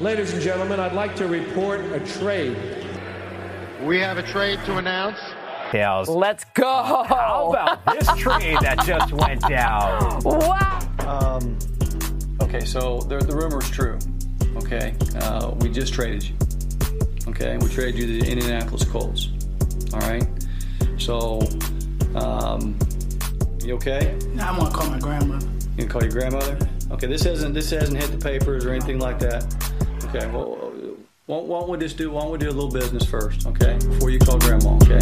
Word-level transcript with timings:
Ladies 0.00 0.32
and 0.32 0.40
gentlemen, 0.40 0.78
I'd 0.78 0.92
like 0.92 1.16
to 1.16 1.26
report 1.26 1.80
a 1.80 1.98
trade. 1.98 2.56
We 3.82 3.98
have 3.98 4.16
a 4.16 4.22
trade 4.22 4.60
to 4.66 4.76
announce. 4.76 5.18
Tails. 5.70 6.08
Let's 6.08 6.44
go. 6.54 6.64
How 6.64 7.50
about 7.50 7.84
this 7.86 8.08
trade 8.16 8.58
that 8.60 8.84
just 8.86 9.12
went 9.12 9.40
down? 9.42 10.20
Wow. 10.24 10.78
Um, 11.00 11.58
okay, 12.40 12.64
so 12.64 13.00
the, 13.00 13.18
the 13.18 13.34
rumor's 13.34 13.68
true. 13.70 13.98
Okay, 14.56 14.94
uh, 15.16 15.50
we 15.58 15.68
just 15.68 15.92
traded 15.92 16.28
you. 16.28 16.36
Okay, 17.26 17.58
we 17.58 17.68
traded 17.68 17.96
you 17.98 18.06
to 18.06 18.24
the 18.24 18.30
Indianapolis 18.30 18.84
Colts. 18.84 19.30
All 19.92 20.00
right, 20.00 20.26
so 20.96 21.40
um, 22.18 22.78
you 23.62 23.74
okay? 23.74 24.16
I'm 24.40 24.58
gonna 24.58 24.70
call 24.70 24.88
my 24.90 24.98
grandmother. 24.98 25.46
You 25.76 25.84
can 25.84 25.88
call 25.88 26.02
your 26.02 26.12
grandmother. 26.12 26.58
Okay, 26.90 27.06
this 27.06 27.22
hasn't 27.22 27.54
this 27.54 27.70
hasn't 27.70 28.00
hit 28.00 28.10
the 28.10 28.18
papers 28.18 28.64
or 28.64 28.72
anything 28.72 28.98
like 28.98 29.18
that. 29.20 29.44
Okay, 30.04 30.26
well, 30.30 30.72
why, 31.26 31.38
why 31.38 31.60
don't 31.60 31.68
we 31.68 31.78
just 31.78 31.96
do 31.96 32.10
why 32.10 32.22
don't 32.22 32.32
we 32.32 32.38
do 32.38 32.48
a 32.48 32.50
little 32.50 32.70
business 32.70 33.04
first? 33.04 33.46
Okay, 33.46 33.78
before 33.86 34.10
you 34.10 34.18
call 34.18 34.38
grandma. 34.38 34.76
Okay. 34.76 35.00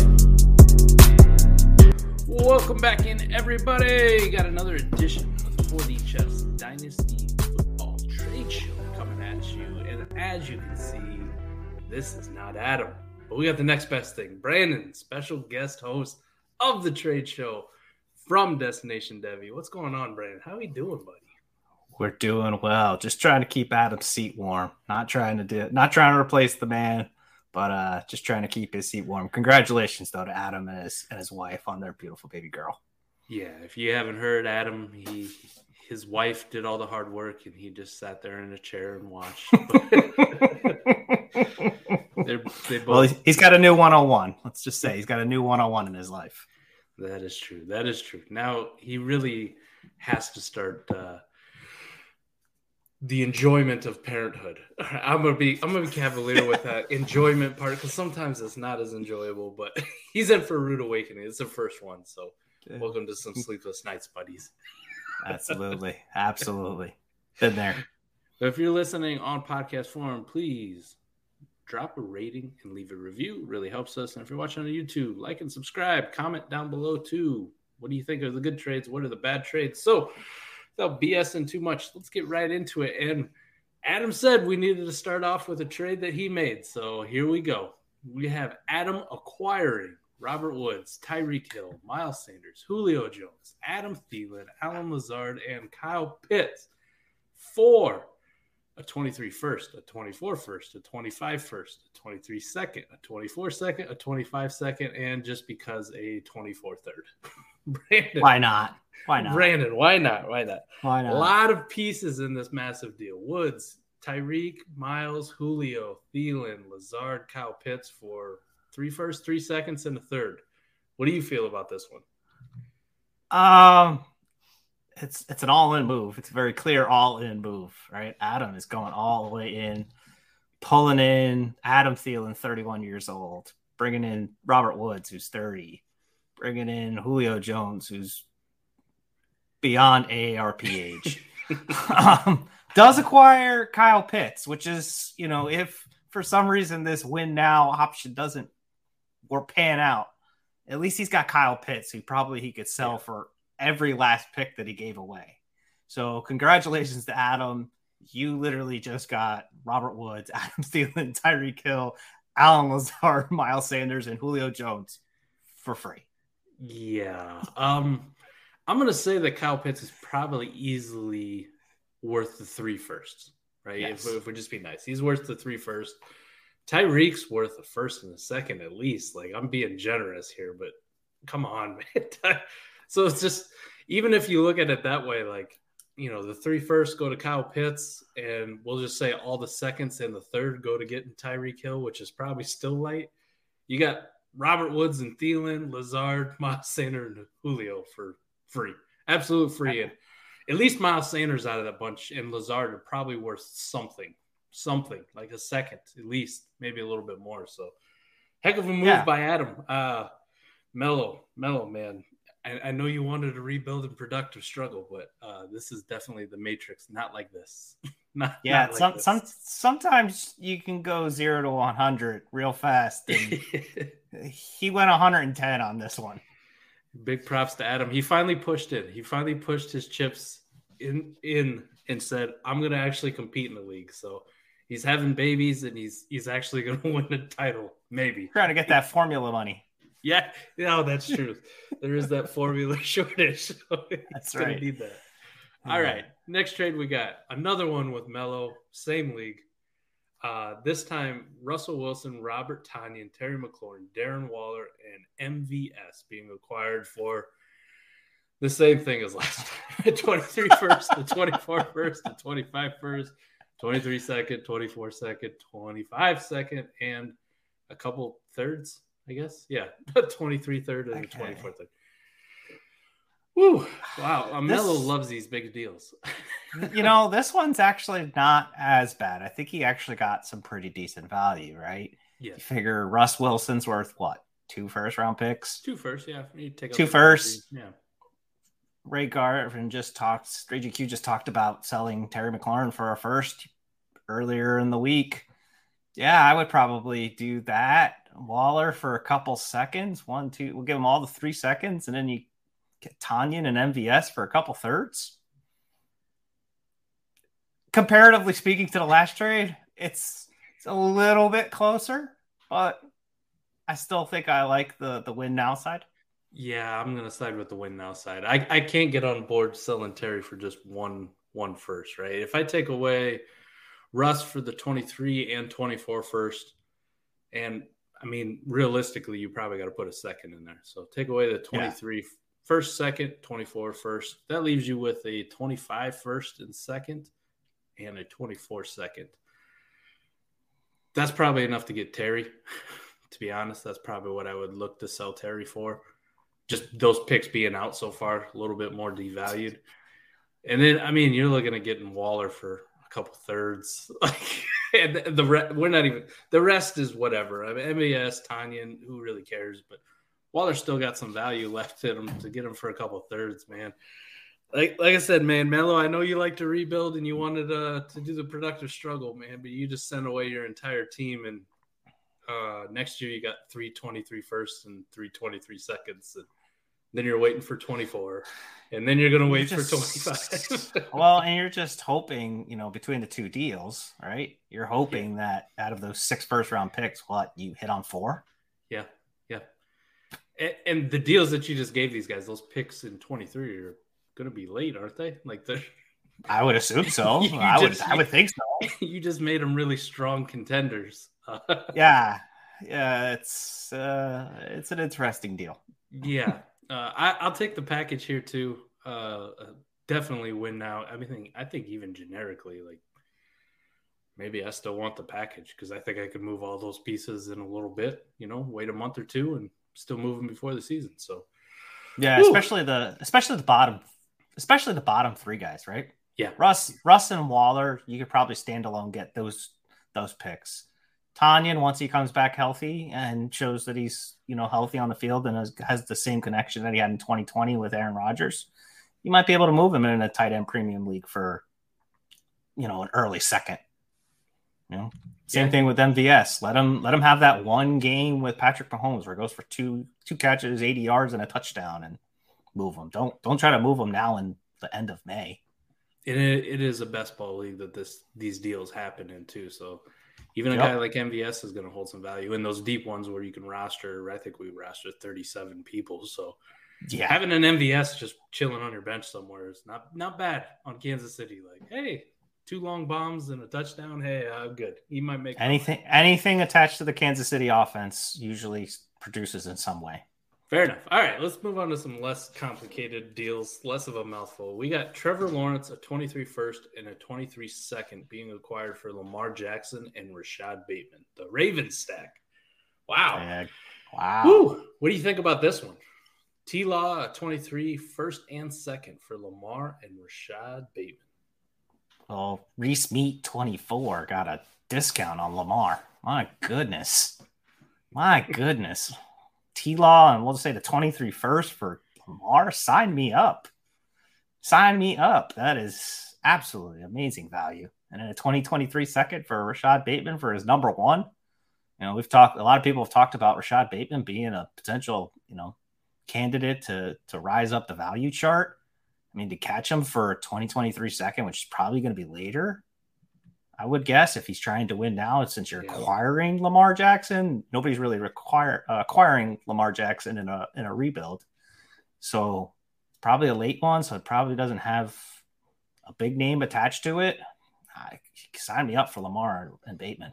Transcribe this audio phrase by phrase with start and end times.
[2.26, 4.30] Welcome back in, everybody.
[4.30, 9.64] Got another edition of the 4D Chess Dynasty Football Trade Show coming at you.
[9.88, 11.20] And as you can see,
[11.88, 12.88] this is not Adam,
[13.28, 14.38] but we got the next best thing.
[14.40, 16.18] Brandon, special guest host
[16.60, 17.66] of the trade show
[18.26, 19.54] from Destination Devy.
[19.54, 20.40] What's going on, Brandon?
[20.44, 21.18] How are we doing, buddy?
[21.98, 22.98] We're doing well.
[22.98, 24.70] Just trying to keep Adam's seat warm.
[24.88, 27.08] Not trying to do not trying to replace the man,
[27.52, 29.28] but uh just trying to keep his seat warm.
[29.30, 32.80] Congratulations though to Adam and his and his wife on their beautiful baby girl.
[33.28, 35.30] Yeah, if you haven't heard Adam, he
[35.88, 38.96] his wife did all the hard work and he just sat there in a chair
[38.96, 39.54] and watched.
[41.36, 44.36] They're, they both, Well, he's- he's got a new one-on-one.
[44.44, 46.46] Let's just say he's got a new one-on-one in his life.
[46.98, 47.64] That is true.
[47.66, 48.22] That is true.
[48.30, 49.56] Now he really
[49.98, 51.18] has to start uh,
[53.02, 54.58] the enjoyment of parenthood.
[54.80, 58.80] I'm gonna be I'm gonna be cavalier with that enjoyment part because sometimes it's not
[58.80, 59.50] as enjoyable.
[59.56, 59.76] But
[60.12, 61.24] he's in for a rude awakening.
[61.24, 62.30] It's the first one, so
[62.80, 64.52] welcome to some sleepless nights, buddies.
[65.26, 65.96] Absolutely.
[66.14, 66.94] Absolutely.
[67.40, 67.76] Been there.
[68.40, 70.96] If you're listening on podcast form, please
[71.66, 73.42] drop a rating and leave a review.
[73.42, 74.14] It really helps us.
[74.14, 76.12] And if you're watching on YouTube, like and subscribe.
[76.12, 77.50] Comment down below too.
[77.78, 78.88] What do you think are the good trades?
[78.88, 79.82] What are the bad trades?
[79.82, 80.12] So,
[80.76, 82.94] without BSing too much, let's get right into it.
[83.00, 83.28] And
[83.84, 86.66] Adam said we needed to start off with a trade that he made.
[86.66, 87.74] So here we go.
[88.10, 94.90] We have Adam acquiring Robert Woods, Tyreek Hill, Miles Sanders, Julio Jones, Adam Thielen, Allen
[94.90, 96.68] Lazard, and Kyle Pitts
[97.34, 98.06] for
[98.78, 103.88] a 23 first, a 24 first, a 25 first, a 23 second, a 24 second,
[103.88, 107.04] a 25 second, and just because a 24 third.
[107.66, 108.76] Brandon, Why not?
[109.06, 109.32] Why not?
[109.32, 110.28] Brandon, why not?
[110.28, 110.64] Why not?
[110.82, 111.12] Why not?
[111.12, 113.18] A lot of pieces in this massive deal.
[113.18, 118.40] Woods, Tyreek, Miles, Julio, Thielen, Lazard, Kyle Pitts for
[118.72, 120.40] three first, three seconds, and a third.
[120.96, 122.02] What do you feel about this one?
[123.30, 124.04] Um,
[124.96, 126.18] it's it's an all in move.
[126.18, 128.14] It's a very clear all in move, right?
[128.20, 129.86] Adam is going all the way in,
[130.60, 135.82] pulling in Adam Thielen, 31 years old, bringing in Robert Woods, who's 30,
[136.36, 138.24] bringing in Julio Jones, who's
[139.60, 141.22] beyond AARP age.
[141.96, 147.34] um, does acquire Kyle Pitts, which is, you know, if for some reason this win
[147.34, 148.48] now option doesn't
[149.28, 150.08] or pan out,
[150.68, 152.98] at least he's got Kyle Pitts, who probably he could sell Yeah.
[152.98, 153.26] for
[153.58, 155.38] every last pick that he gave away.
[155.88, 157.70] So congratulations to Adam.
[158.10, 161.96] You literally just got Robert Woods, Adam Thielen, Tyreek Hill,
[162.36, 164.98] Allen Lazard, Miles Sanders, and Julio Jones
[165.62, 166.04] for free.
[166.58, 167.42] Yeah.
[167.56, 168.14] Um,
[168.66, 171.48] I'm gonna say that Kyle Pitts is probably easily
[172.02, 173.32] worth the three firsts,
[173.64, 173.80] right?
[173.80, 174.06] Yes.
[174.06, 175.94] If, if we just be nice, he's worth the three first.
[176.68, 179.14] Tyreek's worth the first and the second at least.
[179.14, 180.70] Like I'm being generous here, but
[181.26, 181.78] come on,
[182.24, 182.40] man.
[182.88, 183.46] So it's just
[183.88, 185.58] even if you look at it that way, like
[185.96, 189.48] you know, the three first go to Kyle Pitts, and we'll just say all the
[189.48, 193.08] seconds and the third go to getting Tyreek Hill, which is probably still light.
[193.66, 194.02] You got
[194.36, 198.18] Robert Woods and Thielen, Lazard, Miles Sanders, and Julio for
[198.48, 198.74] free,
[199.08, 199.82] absolute free.
[199.82, 199.92] And
[200.50, 204.14] at least Miles Sanders out of that bunch and Lazard are probably worth something,
[204.50, 207.46] something like a second at least, maybe a little bit more.
[207.46, 207.70] So,
[208.40, 209.04] heck of a move Yeah.
[209.04, 209.48] by Adam.
[209.66, 210.08] Uh,
[210.74, 212.04] Mellow, Mellow, man.
[212.46, 216.26] I, I know you wanted to rebuild and productive struggle, but uh, this is definitely
[216.26, 216.86] the matrix.
[216.88, 217.76] Not like this.
[218.14, 219.04] not Yeah, not like some this.
[219.04, 223.10] some sometimes you can go zero to one hundred real fast.
[223.10, 223.40] And
[224.30, 226.20] he went 110 on this one.
[227.04, 227.90] Big props to Adam.
[227.90, 228.88] He finally pushed in.
[228.92, 230.42] He finally pushed his chips
[230.78, 234.22] in in and said, "I'm going to actually compete in the league." So
[234.68, 237.72] he's having babies, and he's he's actually going to win the title.
[237.90, 238.28] Maybe.
[238.28, 239.65] Trying to get that formula money.
[240.06, 240.30] Yeah.
[240.56, 241.34] No, that's true.
[241.82, 243.40] there is that formula shortage.
[243.40, 243.54] So
[244.12, 244.62] That's gonna right.
[244.62, 245.00] Need that.
[245.68, 246.04] All right.
[246.28, 249.40] Next trade we got another one with Mello, same league.
[250.22, 254.66] Uh, this time, Russell Wilson, Robert Tonyan, Terry McLaurin, Darren Waller,
[255.20, 257.26] and MVS being acquired for
[258.40, 259.46] the same thing as last time.
[259.84, 263.12] The 23 first, the 24 first, the 25 first,
[263.60, 267.12] 23 second, 24 second, 25 second, and
[267.70, 269.46] a couple thirds, I guess.
[269.48, 269.66] Yeah,
[270.10, 271.18] 23 third and a Okay.
[271.18, 271.68] 24 third.
[273.34, 273.66] Woo!
[273.98, 275.94] Wow, This- loves these big deals.
[276.72, 279.20] You know, this one's actually not as bad.
[279.20, 281.94] I think he actually got some pretty decent value, right?
[282.18, 284.24] yeah, You figure Russ Wilson's worth what?
[284.48, 285.60] Two first round picks?
[285.60, 286.08] two first.
[286.08, 287.46] Yeah, you take Two the firsts.
[287.50, 287.68] Yeah,
[288.86, 293.46] Ray Garvin just talked, Ray GQ just talked about selling Terry McLaurin for a first
[294.08, 295.25] earlier in the week.
[295.96, 298.08] Yeah, I would probably do that.
[298.14, 300.06] Waller for a couple seconds.
[300.06, 302.22] One, two, we'll give him all the three seconds, and then you
[302.80, 305.18] get Tonyan and MVS for a couple thirds.
[307.72, 312.10] Comparatively speaking to the last trade, it's it's a little bit closer,
[312.48, 312.80] but
[313.68, 315.84] I still think I like the the win now side.
[316.32, 316.78] yeah.
[316.80, 318.24] I'm gonna side with the win now side.
[318.24, 322.14] I I can't get on board selling Terry for just one one first, right?
[322.14, 323.20] If I take away
[323.96, 326.52] Russ for the 23 and 24 first,
[327.32, 327.62] and
[328.00, 330.60] I mean realistically, you probably got to put a second in there.
[330.64, 332.04] So take away the 23
[332.44, 334.16] first, second, 24 first.
[334.28, 337.08] That leaves you with a 25 first and second,
[337.78, 339.08] and a 24 second.
[340.94, 342.24] That's probably enough to get Terry.
[343.10, 345.80] to be honest, that's probably what I would look to sell Terry for.
[346.48, 349.56] Just those picks being out so far, a little bit more devalued.
[350.46, 353.90] And then, I mean, you're looking at getting Waller for a couple thirds.
[354.02, 354.44] Like,
[354.74, 357.46] and the re- we're not even the rest is whatever.
[357.46, 359.62] I mean, MAS, Tonyan, who really cares?
[359.66, 359.78] But
[360.32, 363.48] Waller still got some value left in him to get him for a couple thirds,
[363.48, 363.72] man.
[364.52, 367.50] Like, like I said, man, Mello, I know you like to rebuild and you wanted
[367.50, 371.24] uh, to do the productive struggle, man, but you just sent away your entire team.
[371.26, 371.40] And
[372.28, 376.16] uh, next year you got 323 firsts and 323 seconds.
[376.16, 376.26] And
[376.92, 378.24] then you're waiting for 24.
[378.72, 380.88] And then you're going to wait You're for 25.
[380.92, 384.36] well, and you're just hoping, you know, between the two deals, right?
[384.50, 388.24] You're hoping that out of those six first round picks, what you hit on four?
[388.68, 388.84] Yeah,
[389.28, 389.40] yeah.
[390.38, 393.76] And, and the deals that you just gave these guys, those picks in 23 are
[394.16, 395.18] going to be late, aren't they?
[395.24, 395.62] Like they're
[396.28, 397.22] I would assume so.
[397.34, 398.68] I would, I would think so.
[398.80, 401.10] you just made them really strong contenders.
[401.74, 402.18] Yeah,
[402.62, 403.12] yeah.
[403.12, 405.60] It's uh, it's an interesting deal.
[405.90, 406.38] yeah.
[406.68, 408.58] Uh, I, I'll take the package here too.
[408.84, 409.28] Uh,
[409.88, 410.84] definitely win now.
[410.84, 412.80] I mean, I think even generically, like
[414.16, 417.28] maybe I still want the package because I think I could move all those pieces
[417.28, 418.06] in a little bit.
[418.18, 420.92] You know, wait a month or two and still move them before the season.
[420.96, 421.24] So
[421.98, 423.80] Yeah, especially the especially the bottom,
[424.36, 425.90] especially the bottom three guys, right?
[426.16, 429.50] yeah, Russ, Russ and Waller, you could probably stand alone get those
[429.94, 430.64] those picks.
[431.20, 434.94] Tonyan, once he comes back healthy and shows that he's you know healthy on the
[434.94, 438.46] field and has, has the same connection that he had in 2020 with Aaron Rodgers,
[439.02, 441.42] you might be able to move him in a tight end premium league for
[442.56, 443.58] you know an early second.
[444.68, 444.90] You know,
[445.26, 445.50] same Yeah.
[445.52, 446.42] thing with MVS.
[446.42, 449.42] Let him let him have that one game with Patrick Mahomes where it goes for
[449.44, 451.98] two two catches, 80 yards, and a touchdown, and
[452.54, 452.88] move him.
[452.90, 455.40] Don't don't try to move him now in the end of May.
[456.06, 459.50] And it, it is a best ball league that this these deals happen in too.
[459.50, 459.82] So
[460.36, 460.64] even a Yep.
[460.64, 463.32] guy like MVS is going to hold some value in those deep ones where you
[463.32, 464.10] can roster.
[464.10, 466.06] I think we roster 37 people.
[466.06, 466.36] So
[466.88, 470.78] Yeah, having an MVS just chilling on your bench somewhere is not not bad on
[470.78, 471.40] Kansas City.
[471.40, 472.04] Like, hey,
[472.44, 474.00] two long bombs and a touchdown.
[474.02, 474.74] Hey, I'm good.
[474.88, 478.68] He might make anything anything attached to the Kansas City offense usually
[479.00, 480.04] produces in some way.
[480.48, 480.78] Fair enough.
[480.92, 484.56] All right, let's move on to some less complicated deals, less of a mouthful.
[484.56, 489.32] We got Trevor Lawrence, a 23 first and a 23 second being acquired for Lamar
[489.32, 492.20] Jackson and Rashod Bateman, the Ravens stack.
[492.88, 493.46] Wow.
[493.92, 494.22] Wow.
[494.24, 494.62] Woo.
[494.78, 495.76] What do you think about this one?
[496.46, 501.00] T Law, a 23 first and second for Lamar and Rashod Bateman.
[502.08, 505.80] Well, Reese Meat 24 got a discount on Lamar.
[506.04, 507.20] My goodness.
[507.92, 508.92] My goodness.
[509.56, 513.48] T Law and we'll just say the 23 first for Lamar, sign me up.
[514.42, 515.34] Sign me up.
[515.34, 517.68] That is absolutely amazing value.
[517.90, 521.04] And in a 2023 second for Rashod Bateman for his number one.
[521.80, 524.48] You know, we've talked a lot of people have talked about Rashod Bateman being a
[524.56, 525.56] potential, you know,
[526.06, 528.56] candidate to to rise up the value chart.
[529.14, 532.62] I mean, to catch him for 2023 second, which is probably going to be later,
[533.58, 535.72] I would guess if he's trying to win now, since you're yeah.
[535.72, 541.24] acquiring Lamar Jackson, nobody's really require uh, acquiring Lamar Jackson in a in a rebuild.
[542.00, 542.52] So
[543.00, 544.94] probably a late one, so it probably doesn't have
[545.86, 547.18] a big name attached to it.
[547.74, 548.00] I,
[548.34, 550.12] sign me up for Lamar and Bateman.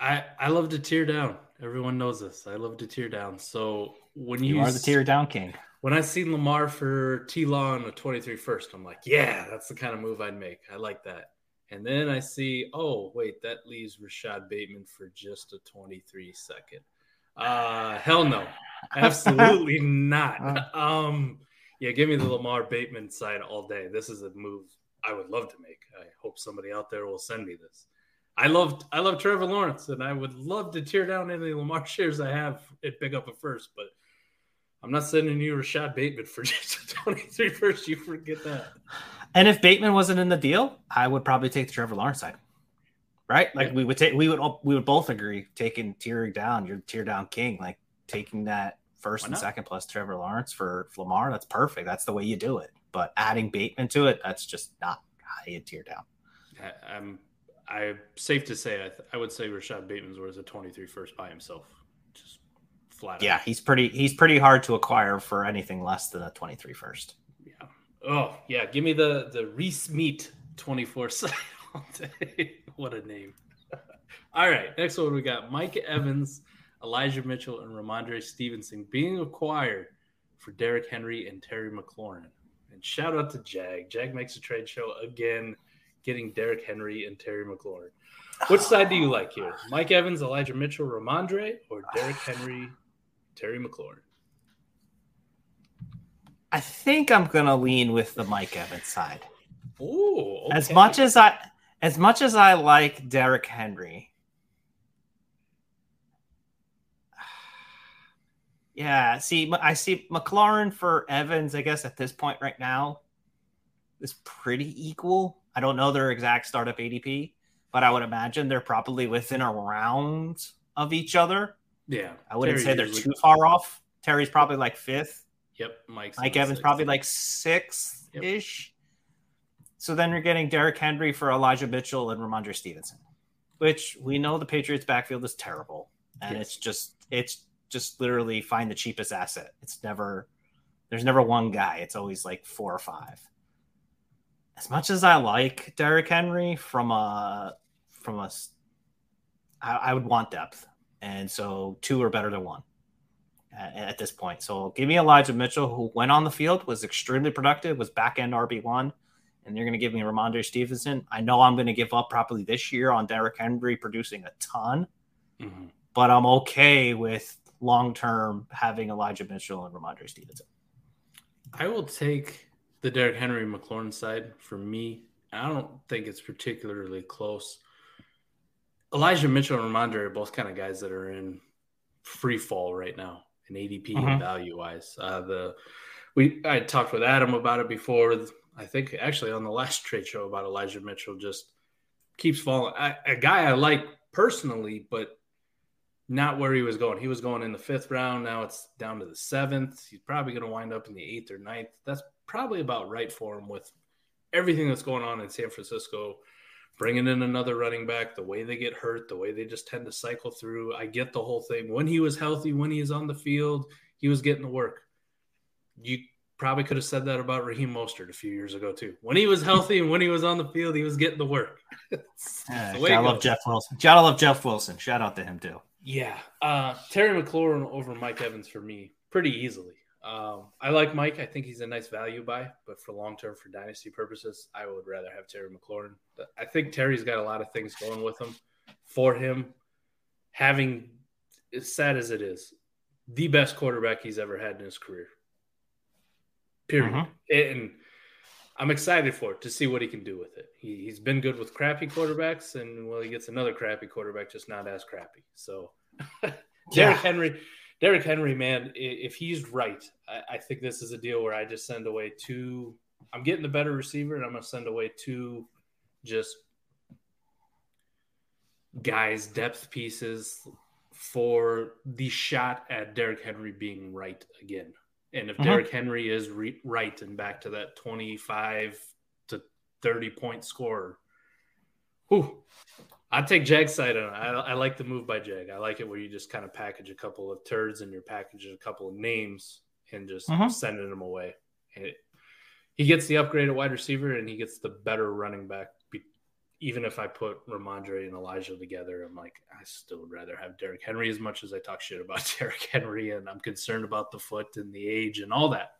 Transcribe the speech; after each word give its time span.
I 0.00 0.24
I 0.38 0.48
love 0.48 0.70
to 0.70 0.78
tear 0.78 1.04
down. 1.04 1.36
Everyone 1.62 1.98
knows 1.98 2.20
this. 2.20 2.46
I 2.46 2.56
love 2.56 2.78
to 2.78 2.86
tear 2.86 3.08
down. 3.08 3.38
So 3.38 3.94
when 4.14 4.42
you, 4.42 4.56
you 4.56 4.60
are 4.60 4.72
the 4.72 4.78
tear 4.78 5.04
down 5.04 5.26
king. 5.26 5.54
When 5.82 5.92
I 5.92 6.00
seen 6.00 6.32
Lamar 6.32 6.68
for 6.68 7.20
T 7.26 7.44
Law 7.44 7.72
on 7.72 7.84
a 7.84 7.90
23 7.90 8.36
first, 8.36 8.70
I'm 8.74 8.82
like, 8.82 9.00
yeah, 9.04 9.46
that's 9.50 9.68
the 9.68 9.74
kind 9.74 9.94
of 9.94 10.00
move 10.00 10.20
I'd 10.20 10.38
make. 10.38 10.60
I 10.72 10.76
like 10.76 11.04
that. 11.04 11.30
And 11.70 11.84
then 11.84 12.08
I 12.08 12.20
see, 12.20 12.70
oh, 12.72 13.10
wait, 13.14 13.42
that 13.42 13.66
leaves 13.66 13.98
Rashod 14.00 14.48
Bateman 14.48 14.84
for 14.84 15.10
just 15.14 15.52
a 15.52 15.58
23 15.70 16.32
second. 16.32 16.80
Uh, 17.36 17.98
hell 17.98 18.24
no. 18.24 18.46
Absolutely 18.96 19.80
not. 19.80 20.74
Um, 20.74 21.38
yeah, 21.80 21.90
give 21.90 22.08
me 22.08 22.16
the 22.16 22.28
Lamar 22.28 22.64
Bateman 22.64 23.10
side 23.10 23.40
all 23.40 23.66
day. 23.66 23.88
This 23.92 24.08
is 24.08 24.22
a 24.22 24.30
move 24.34 24.64
I 25.04 25.12
would 25.12 25.28
love 25.28 25.48
to 25.50 25.56
make. 25.60 25.80
I 26.00 26.06
hope 26.20 26.38
somebody 26.38 26.72
out 26.72 26.90
there 26.90 27.06
will 27.06 27.18
send 27.18 27.46
me 27.46 27.56
this. 27.60 27.86
I 28.38 28.48
love 28.48 28.82
I 28.92 29.00
love 29.00 29.18
Trevor 29.18 29.46
Lawrence, 29.46 29.88
and 29.88 30.02
I 30.02 30.12
would 30.12 30.34
love 30.34 30.72
to 30.72 30.82
tear 30.82 31.06
down 31.06 31.30
any 31.30 31.54
Lamar 31.54 31.86
shares 31.86 32.20
I 32.20 32.30
have 32.30 32.62
and 32.82 32.92
pick 33.00 33.14
up 33.14 33.28
a 33.28 33.32
first, 33.32 33.70
but 33.74 33.86
I'm 34.82 34.90
not 34.90 35.04
sending 35.04 35.40
you 35.40 35.56
Rashod 35.56 35.94
Bateman 35.94 36.26
for 36.26 36.42
just 36.44 36.92
a 36.92 36.94
23 36.94 37.48
first. 37.50 37.88
You 37.88 37.96
forget 37.96 38.42
that. 38.44 38.68
And 39.36 39.46
if 39.46 39.60
Bateman 39.60 39.92
wasn't 39.92 40.18
in 40.18 40.28
the 40.28 40.36
deal, 40.36 40.78
I 40.90 41.06
would 41.06 41.24
probably 41.24 41.50
take 41.50 41.68
the 41.68 41.72
Trevor 41.72 41.94
Lawrence 41.94 42.20
side. 42.20 42.34
Right? 43.28 43.54
Like 43.54 43.68
yeah. 43.68 43.74
we 43.74 43.84
would 43.84 43.96
take 43.96 44.14
we 44.14 44.28
would 44.28 44.40
we 44.62 44.74
would 44.74 44.84
both 44.84 45.10
agree 45.10 45.46
taking 45.54 45.94
tearing 45.94 46.32
down, 46.32 46.66
your 46.66 46.78
tear 46.86 47.04
down 47.04 47.26
king, 47.26 47.58
like 47.60 47.78
taking 48.06 48.44
that 48.44 48.78
first 48.98 49.26
and 49.26 49.36
second 49.36 49.64
plus 49.64 49.86
Trevor 49.86 50.16
Lawrence 50.16 50.52
for 50.52 50.88
Lamar, 50.96 51.30
that's 51.30 51.44
perfect. 51.44 51.86
That's 51.86 52.04
the 52.04 52.12
way 52.12 52.24
you 52.24 52.36
do 52.36 52.58
it. 52.58 52.70
But 52.92 53.12
adding 53.16 53.50
Bateman 53.50 53.88
to 53.88 54.06
it, 54.06 54.20
that's 54.24 54.46
just 54.46 54.72
not 54.80 55.02
how 55.22 55.50
you 55.50 55.60
tear 55.60 55.82
down. 55.82 56.02
I'm 56.88 57.18
I 57.68 57.94
safe 58.14 58.44
to 58.46 58.56
say 58.56 58.76
I, 58.76 58.88
th- 58.88 59.08
I 59.12 59.16
would 59.16 59.32
say 59.32 59.48
Rashod 59.48 59.86
Bateman's 59.86 60.18
worth 60.18 60.38
a 60.38 60.42
23 60.42 60.86
first 60.86 61.16
by 61.16 61.28
himself. 61.28 61.66
Just 62.14 62.38
flat. 62.90 63.22
Yeah, 63.22 63.34
out. 63.34 63.42
he's 63.42 63.60
pretty 63.60 63.88
he's 63.88 64.14
pretty 64.14 64.38
hard 64.38 64.62
to 64.64 64.74
acquire 64.76 65.18
for 65.18 65.44
anything 65.44 65.82
less 65.82 66.10
than 66.10 66.22
a 66.22 66.30
23 66.30 66.72
first. 66.72 67.16
Oh 68.06 68.36
yeah, 68.48 68.66
give 68.66 68.84
me 68.84 68.92
the 68.92 69.30
the 69.32 69.48
Reese 69.48 69.90
Meat 69.90 70.30
24 70.56 71.08
side 71.10 71.32
all 71.74 71.84
day. 71.98 72.56
what 72.76 72.94
a 72.94 73.06
name. 73.06 73.34
all 74.32 74.48
right, 74.48 74.76
next 74.78 74.96
one 74.98 75.12
we 75.12 75.22
got 75.22 75.50
Mike 75.50 75.76
Evans, 75.76 76.42
Elijah 76.84 77.26
Mitchell, 77.26 77.60
and 77.60 77.72
Rhamondre 77.72 78.22
Stevenson 78.22 78.86
being 78.90 79.18
acquired 79.20 79.88
for 80.38 80.52
Derrick 80.52 80.88
Henry 80.88 81.28
and 81.28 81.42
Terry 81.42 81.70
McLaurin. 81.70 82.26
And 82.72 82.84
shout 82.84 83.16
out 83.16 83.30
to 83.30 83.38
Jag. 83.38 83.90
Jag 83.90 84.14
makes 84.14 84.36
a 84.36 84.40
trade 84.40 84.68
show 84.68 84.92
again 85.02 85.56
getting 86.04 86.32
Derrick 86.32 86.64
Henry 86.64 87.06
and 87.06 87.18
Terry 87.18 87.44
McLaurin. 87.44 87.90
Which 88.48 88.60
side 88.60 88.88
do 88.88 88.94
you 88.94 89.10
like 89.10 89.32
here? 89.32 89.54
Mike 89.70 89.90
Evans, 89.90 90.22
Elijah 90.22 90.54
Mitchell, 90.54 90.86
Rhamondre, 90.86 91.56
or 91.70 91.82
Derrick 91.94 92.16
Henry, 92.16 92.68
Terry 93.34 93.58
McLaurin? 93.58 94.05
I 96.52 96.60
think 96.60 97.10
I'm 97.10 97.26
gonna 97.26 97.56
lean 97.56 97.92
with 97.92 98.14
the 98.14 98.24
Mike 98.24 98.56
Evans 98.56 98.86
side. 98.86 99.20
Ooh, 99.80 100.46
okay. 100.46 100.56
as 100.56 100.72
much 100.72 100.98
as 100.98 101.16
I 101.16 101.36
as 101.82 101.98
much 101.98 102.22
as 102.22 102.34
I 102.34 102.54
like 102.54 103.08
Derrick 103.08 103.46
Henry. 103.46 104.10
Yeah, 108.74 109.16
see, 109.16 109.50
I 109.62 109.72
see 109.72 110.06
McLaurin 110.10 110.70
for 110.70 111.06
Evans. 111.08 111.54
I 111.54 111.62
guess 111.62 111.86
at 111.86 111.96
this 111.96 112.12
point 112.12 112.36
right 112.42 112.58
now 112.60 113.00
is 114.02 114.14
pretty 114.24 114.74
equal. 114.88 115.38
I 115.54 115.60
don't 115.60 115.76
know 115.76 115.92
their 115.92 116.10
exact 116.10 116.46
startup 116.46 116.76
ADP, 116.76 117.32
but 117.72 117.82
I 117.82 117.90
would 117.90 118.02
imagine 118.02 118.48
they're 118.48 118.60
probably 118.60 119.06
within 119.06 119.40
a 119.40 119.50
round 119.50 120.46
of 120.76 120.92
each 120.92 121.16
other. 121.16 121.56
Yeah. 121.88 122.12
I 122.30 122.36
wouldn't 122.36 122.58
Terry 122.58 122.76
say 122.76 122.76
they're 122.76 122.92
too 122.92 123.12
far 123.20 123.46
off. 123.46 123.80
Terry's 124.02 124.28
probably 124.28 124.56
like 124.56 124.76
fifth. 124.76 125.24
Yep. 125.58 125.78
Mike's 125.88 126.18
Mike 126.18 126.36
Evans 126.36 126.60
probably 126.60 126.84
like 126.84 127.04
sixth 127.04 128.08
ish. 128.12 128.72
Yep. 128.72 129.74
So 129.78 129.94
then 129.94 130.10
you're 130.10 130.20
getting 130.20 130.48
Derrick 130.48 130.78
Henry 130.78 131.12
for 131.12 131.30
Elijah 131.30 131.66
Mitchell 131.66 132.10
and 132.10 132.20
Rhamondre 132.20 132.54
Stevenson, 132.54 132.98
which 133.58 133.96
we 134.00 134.18
know 134.18 134.38
the 134.38 134.46
Patriots 134.46 134.84
backfield 134.84 135.24
is 135.24 135.34
terrible. 135.34 135.90
And 136.22 136.36
yes. 136.36 136.46
it's 136.46 136.56
just, 136.56 137.06
it's 137.10 137.44
just 137.68 138.00
literally 138.00 138.40
find 138.40 138.70
the 138.70 138.74
cheapest 138.74 139.12
asset. 139.12 139.52
It's 139.62 139.82
never, 139.82 140.28
there's 140.88 141.04
never 141.04 141.22
one 141.22 141.50
guy. 141.50 141.78
It's 141.78 141.94
always 141.94 142.24
like 142.24 142.44
four 142.46 142.74
or 142.74 142.78
five 142.78 143.20
as 144.56 144.70
much 144.70 144.90
as 144.90 145.04
I 145.04 145.16
like 145.16 145.74
Derrick 145.76 146.08
Henry 146.08 146.56
from 146.56 146.90
a 146.90 147.54
from 147.90 148.18
a, 148.18 148.30
I, 149.60 149.76
I 149.76 149.94
would 149.94 150.04
want 150.04 150.30
depth, 150.30 150.66
and 151.02 151.30
so 151.30 151.78
two 151.82 152.02
are 152.02 152.10
better 152.10 152.30
than 152.30 152.42
one 152.44 152.62
at, 153.56 153.76
at, 153.76 153.98
this 153.98 154.12
point. 154.12 154.42
So 154.42 154.72
give 154.76 154.88
me 154.88 154.98
Elijah 154.98 155.32
Mitchell, 155.32 155.74
who 155.74 155.90
went 155.94 156.10
on 156.10 156.24
the 156.24 156.30
field, 156.30 156.66
was 156.66 156.84
extremely 156.84 157.30
productive, 157.30 157.78
was 157.78 157.90
back 157.90 158.18
end 158.18 158.32
RB 158.32 158.62
one, 158.62 158.92
and 159.44 159.56
you're 159.56 159.64
going 159.64 159.72
to 159.72 159.78
give 159.78 159.94
me 159.94 160.00
Rhamondre 160.00 160.44
Stevenson. 160.44 161.06
I 161.10 161.20
know 161.20 161.40
I'm 161.40 161.54
going 161.54 161.66
to 161.66 161.72
give 161.72 161.92
up 161.92 162.10
probably 162.10 162.44
this 162.44 162.72
year 162.72 162.90
on 162.90 163.06
Derrick 163.06 163.36
Henry 163.38 163.76
producing 163.76 164.24
a 164.24 164.30
ton, 164.40 164.86
mm-hmm. 165.40 165.66
but 165.94 166.10
I'm 166.10 166.26
okay 166.26 166.94
with 166.94 167.36
long 167.60 167.94
term 167.94 168.46
having 168.50 168.90
Elijah 168.90 169.24
Mitchell 169.24 169.64
and 169.64 169.74
Rhamondre 169.74 170.08
Stevenson. 170.08 170.46
I 171.54 171.68
will 171.68 171.84
take 171.84 172.48
the 172.82 172.90
Derrick 172.90 173.16
Henry 173.16 173.46
McLaurin 173.46 173.92
side 173.92 174.32
for 174.38 174.58
me, 174.58 175.02
I 175.32 175.48
don't 175.48 175.68
think 175.88 176.06
it's 176.06 176.20
particularly 176.20 177.02
close. 177.02 177.58
Elijah 178.94 179.28
Mitchell 179.28 179.60
and 179.60 179.74
Rhamondre 179.74 179.96
are 179.96 180.10
both 180.10 180.32
kind 180.32 180.48
of 180.48 180.56
guys 180.56 180.80
that 180.80 180.92
are 180.92 181.10
in 181.10 181.40
free 182.02 182.38
fall 182.38 182.74
right 182.74 182.96
now 182.96 183.25
in 183.48 183.56
ADP 183.56 183.90
mm-hmm. 183.90 184.18
value 184.18 184.56
wise. 184.56 184.96
Uh, 185.00 185.20
the 185.20 185.54
we 186.14 186.40
I 186.44 186.60
talked 186.60 186.92
with 186.92 187.02
Adam 187.02 187.34
about 187.34 187.60
it 187.60 187.68
before. 187.68 188.16
I 188.56 188.64
think 188.64 188.94
actually 188.98 189.32
on 189.32 189.44
the 189.44 189.50
last 189.50 189.84
trade 189.84 190.06
show 190.06 190.26
about 190.26 190.44
Elijah 190.44 190.80
Mitchell 190.80 191.16
just 191.16 191.52
keeps 192.16 192.40
falling. 192.40 192.74
I, 192.76 192.96
a 193.06 193.16
guy 193.16 193.44
I 193.44 193.52
like 193.52 193.84
personally, 194.12 194.86
but 194.90 195.18
not 196.08 196.38
where 196.38 196.54
he 196.54 196.62
was 196.62 196.76
going. 196.76 196.98
He 196.98 197.08
was 197.08 197.20
going 197.20 197.42
in 197.42 197.52
the 197.52 197.58
fifth 197.58 197.90
round. 197.90 198.24
Now 198.24 198.42
it's 198.42 198.68
down 198.78 199.00
to 199.00 199.06
the 199.06 199.16
seventh. 199.16 199.86
He's 199.88 200.00
probably 200.00 200.32
going 200.32 200.44
to 200.44 200.50
wind 200.50 200.72
up 200.72 200.88
in 200.88 200.94
the 200.94 201.02
eighth 201.02 201.30
or 201.30 201.38
ninth. 201.38 201.68
That's 201.84 202.02
probably 202.26 202.60
about 202.60 202.88
right 202.88 203.12
for 203.12 203.38
him 203.38 203.48
with 203.48 203.70
everything 204.32 204.68
that's 204.68 204.82
going 204.82 205.02
on 205.02 205.20
in 205.20 205.28
San 205.28 205.50
Francisco. 205.50 206.16
Bringing 206.78 207.08
in 207.08 207.22
another 207.22 207.56
running 207.56 207.86
back, 207.86 208.14
the 208.14 208.22
way 208.22 208.42
they 208.42 208.56
get 208.56 208.74
hurt, 208.74 209.08
the 209.08 209.16
way 209.16 209.32
they 209.32 209.46
just 209.46 209.66
tend 209.66 209.86
to 209.86 209.92
cycle 209.92 210.30
through. 210.30 210.74
I 210.74 210.86
get 210.86 211.12
the 211.12 211.22
whole 211.22 211.40
thing. 211.40 211.72
When 211.72 211.86
he 211.86 212.00
was 212.00 212.18
healthy, 212.18 212.52
when 212.52 212.70
he 212.70 212.80
is 212.80 212.90
on 212.90 213.06
the 213.06 213.14
field, 213.14 213.72
he 213.96 214.08
was 214.08 214.20
getting 214.20 214.42
the 214.42 214.48
work. 214.48 214.82
You 215.82 215.98
probably 216.38 216.64
could 216.64 216.76
have 216.76 216.84
said 216.84 217.06
that 217.06 217.18
about 217.18 217.44
Raheem 217.44 217.72
Mostert 217.72 218.10
a 218.10 218.12
few 218.12 218.30
years 218.30 218.54
ago 218.54 218.72
too. 218.72 218.94
When 219.00 219.16
he 219.16 219.26
was 219.26 219.42
healthy 219.42 219.78
and 219.78 219.90
when 219.90 220.00
he 220.00 220.08
was 220.08 220.22
on 220.24 220.36
the 220.36 220.48
field, 220.48 220.76
he 220.76 220.82
was 220.82 220.96
getting 220.96 221.18
the 221.18 221.26
work. 221.26 221.60
uh, 221.92 221.96
I 222.50 222.98
love 222.98 223.20
Jeff 223.20 223.38
Wilson. 223.46 223.78
Gotta 223.80 224.02
love 224.02 224.18
Jeff 224.18 224.44
Wilson. 224.44 224.76
Shout 224.76 225.00
out 225.00 225.16
to 225.16 225.24
him 225.24 225.38
too. 225.38 225.60
Yeah, 225.82 226.18
uh, 226.42 226.74
Terry 226.90 227.22
McLaurin 227.22 227.70
over 227.70 227.94
Mike 227.94 228.20
Evans 228.20 228.48
for 228.48 228.60
me 228.60 228.92
pretty 229.10 229.30
easily. 229.30 229.74
Um, 230.06 230.44
I 230.60 230.70
like 230.70 230.94
Mike. 230.94 231.18
I 231.18 231.26
think 231.26 231.46
he's 231.46 231.60
a 231.60 231.66
nice 231.66 231.88
value 231.88 232.22
buy, 232.22 232.48
but 232.64 232.80
for 232.80 232.92
long 232.92 233.16
term, 233.16 233.34
for 233.34 233.48
dynasty 233.48 233.90
purposes, 233.90 234.48
I 234.54 234.66
would 234.66 234.86
rather 234.86 235.08
have 235.14 235.26
Terry 235.26 235.48
McLaurin. 235.50 235.94
I 236.38 236.44
think 236.44 236.70
Terry's 236.70 237.02
got 237.02 237.18
a 237.18 237.22
lot 237.22 237.40
of 237.40 237.52
things 237.52 237.74
going 237.74 238.02
with 238.02 238.20
him. 238.20 238.34
For 238.84 239.14
him, 239.14 239.52
having 240.30 240.90
as 241.52 241.74
sad 241.74 241.96
as 241.96 242.12
it 242.12 242.22
is, 242.22 242.54
the 243.08 243.26
best 243.26 243.56
quarterback 243.56 244.02
he's 244.02 244.18
ever 244.18 244.38
had 244.38 244.58
in 244.60 244.64
his 244.64 244.78
career. 244.78 245.08
Period. 246.68 246.94
Uh-huh. 246.94 247.06
And 247.34 247.72
I'm 248.56 248.70
excited 248.70 249.12
for 249.12 249.32
it 249.32 249.40
to 249.42 249.50
see 249.50 249.66
what 249.66 249.82
he 249.82 249.88
can 249.88 250.04
do 250.04 250.18
with 250.18 250.38
it. 250.38 250.50
He, 250.56 250.84
he's 250.84 251.00
been 251.00 251.20
good 251.20 251.36
with 251.36 251.52
crappy 251.52 251.88
quarterbacks, 251.88 252.54
and 252.54 252.88
well, 252.88 253.00
he 253.00 253.08
gets 253.08 253.26
another 253.26 253.52
crappy 253.52 253.88
quarterback, 253.88 254.30
just 254.30 254.48
not 254.48 254.68
as 254.68 254.84
crappy. 254.84 255.24
So, 255.34 255.72
Derrick 256.22 256.36
yeah. 256.72 256.94
Henry 256.94 257.40
Derrick 257.80 258.04
Henry, 258.04 258.34
man, 258.34 258.72
if 258.74 259.14
he's 259.14 259.50
right, 259.50 259.84
I, 260.08 260.36
I, 260.36 260.38
think 260.38 260.62
this 260.62 260.80
is 260.80 260.92
a 260.92 260.98
deal 260.98 261.22
where 261.22 261.34
I 261.34 261.44
just 261.44 261.66
send 261.66 261.86
away 261.86 262.12
two. 262.16 262.74
I'm 263.12 263.22
getting 263.22 263.42
the 263.42 263.48
better 263.48 263.72
receiver, 263.72 264.16
and 264.16 264.24
I'm 264.24 264.30
going 264.30 264.42
to 264.42 264.48
send 264.48 264.66
away 264.66 264.92
two 264.96 265.46
just 266.04 266.36
guys, 268.82 269.26
depth 269.26 269.70
pieces 269.70 270.46
for 270.92 271.74
the 271.84 272.08
shot 272.08 272.64
at 272.70 272.94
Derrick 272.94 273.22
Henry 273.22 273.52
being 273.52 273.92
right 273.92 274.24
again. 274.40 274.72
And 275.12 275.30
if 275.30 275.38
uh-huh. 275.38 275.50
Derrick 275.50 275.70
Henry 275.70 276.10
is 276.10 276.30
re- 276.30 276.60
right 276.64 277.00
and 277.02 277.16
back 277.16 277.40
to 277.42 277.50
that 277.50 277.76
25 277.76 278.78
to 279.28 279.42
30 279.82 280.10
point 280.10 280.44
score, 280.44 280.98
whew, 282.08 282.42
I'd 283.10 283.26
take 283.26 283.44
Jag's 283.44 283.74
side 283.74 283.96
on 283.96 284.04
it. 284.04 284.16
I, 284.16 284.30
I, 284.32 284.52
like 284.54 284.76
the 284.76 284.84
move 284.84 285.06
by 285.06 285.20
Jag. 285.20 285.48
I 285.48 285.58
like 285.58 285.80
it 285.80 285.88
where 285.88 285.98
you 285.98 286.08
just 286.08 286.30
kind 286.30 286.44
of 286.44 286.52
package 286.52 286.90
a 286.90 286.94
couple 286.94 287.30
of 287.30 287.44
turds 287.44 287.80
and 287.80 287.92
you're 287.92 288.02
packaging 288.02 288.52
a 288.52 288.64
couple 288.64 288.88
of 288.88 288.94
names 288.94 289.60
and 289.92 290.08
just 290.08 290.28
uh-huh. 290.28 290.48
sending 290.48 290.90
them 290.90 291.02
away. 291.02 291.34
And 291.76 291.86
it, 291.86 291.96
he 292.74 292.84
gets 292.84 293.06
the 293.06 293.18
upgrade 293.18 293.48
at 293.48 293.54
wide 293.54 293.70
receiver 293.70 294.16
and 294.16 294.28
he 294.28 294.36
gets 294.36 294.58
the 294.58 294.70
better 294.70 295.12
running 295.14 295.46
back 295.46 295.68
even 296.60 296.84
if 296.84 296.98
I 296.98 297.06
put 297.06 297.46
Rhamondre 297.46 298.06
and 298.06 298.14
Elijah 298.14 298.56
together, 298.56 299.04
I'm 299.04 299.14
like, 299.14 299.34
I 299.52 299.62
still 299.64 300.00
would 300.00 300.10
rather 300.10 300.36
have 300.36 300.56
Derrick 300.56 300.82
Henry 300.84 301.10
as 301.10 301.20
much 301.20 301.44
as 301.44 301.52
I 301.52 301.58
talk 301.58 301.80
shit 301.80 302.00
about 302.00 302.34
Derrick 302.38 302.68
Henry 302.72 303.10
and 303.10 303.28
I'm 303.28 303.40
concerned 303.40 303.84
about 303.84 304.10
the 304.10 304.18
foot 304.18 304.56
and 304.56 304.72
the 304.72 304.88
age 304.88 305.18
and 305.18 305.32
all 305.32 305.50
that. 305.50 305.72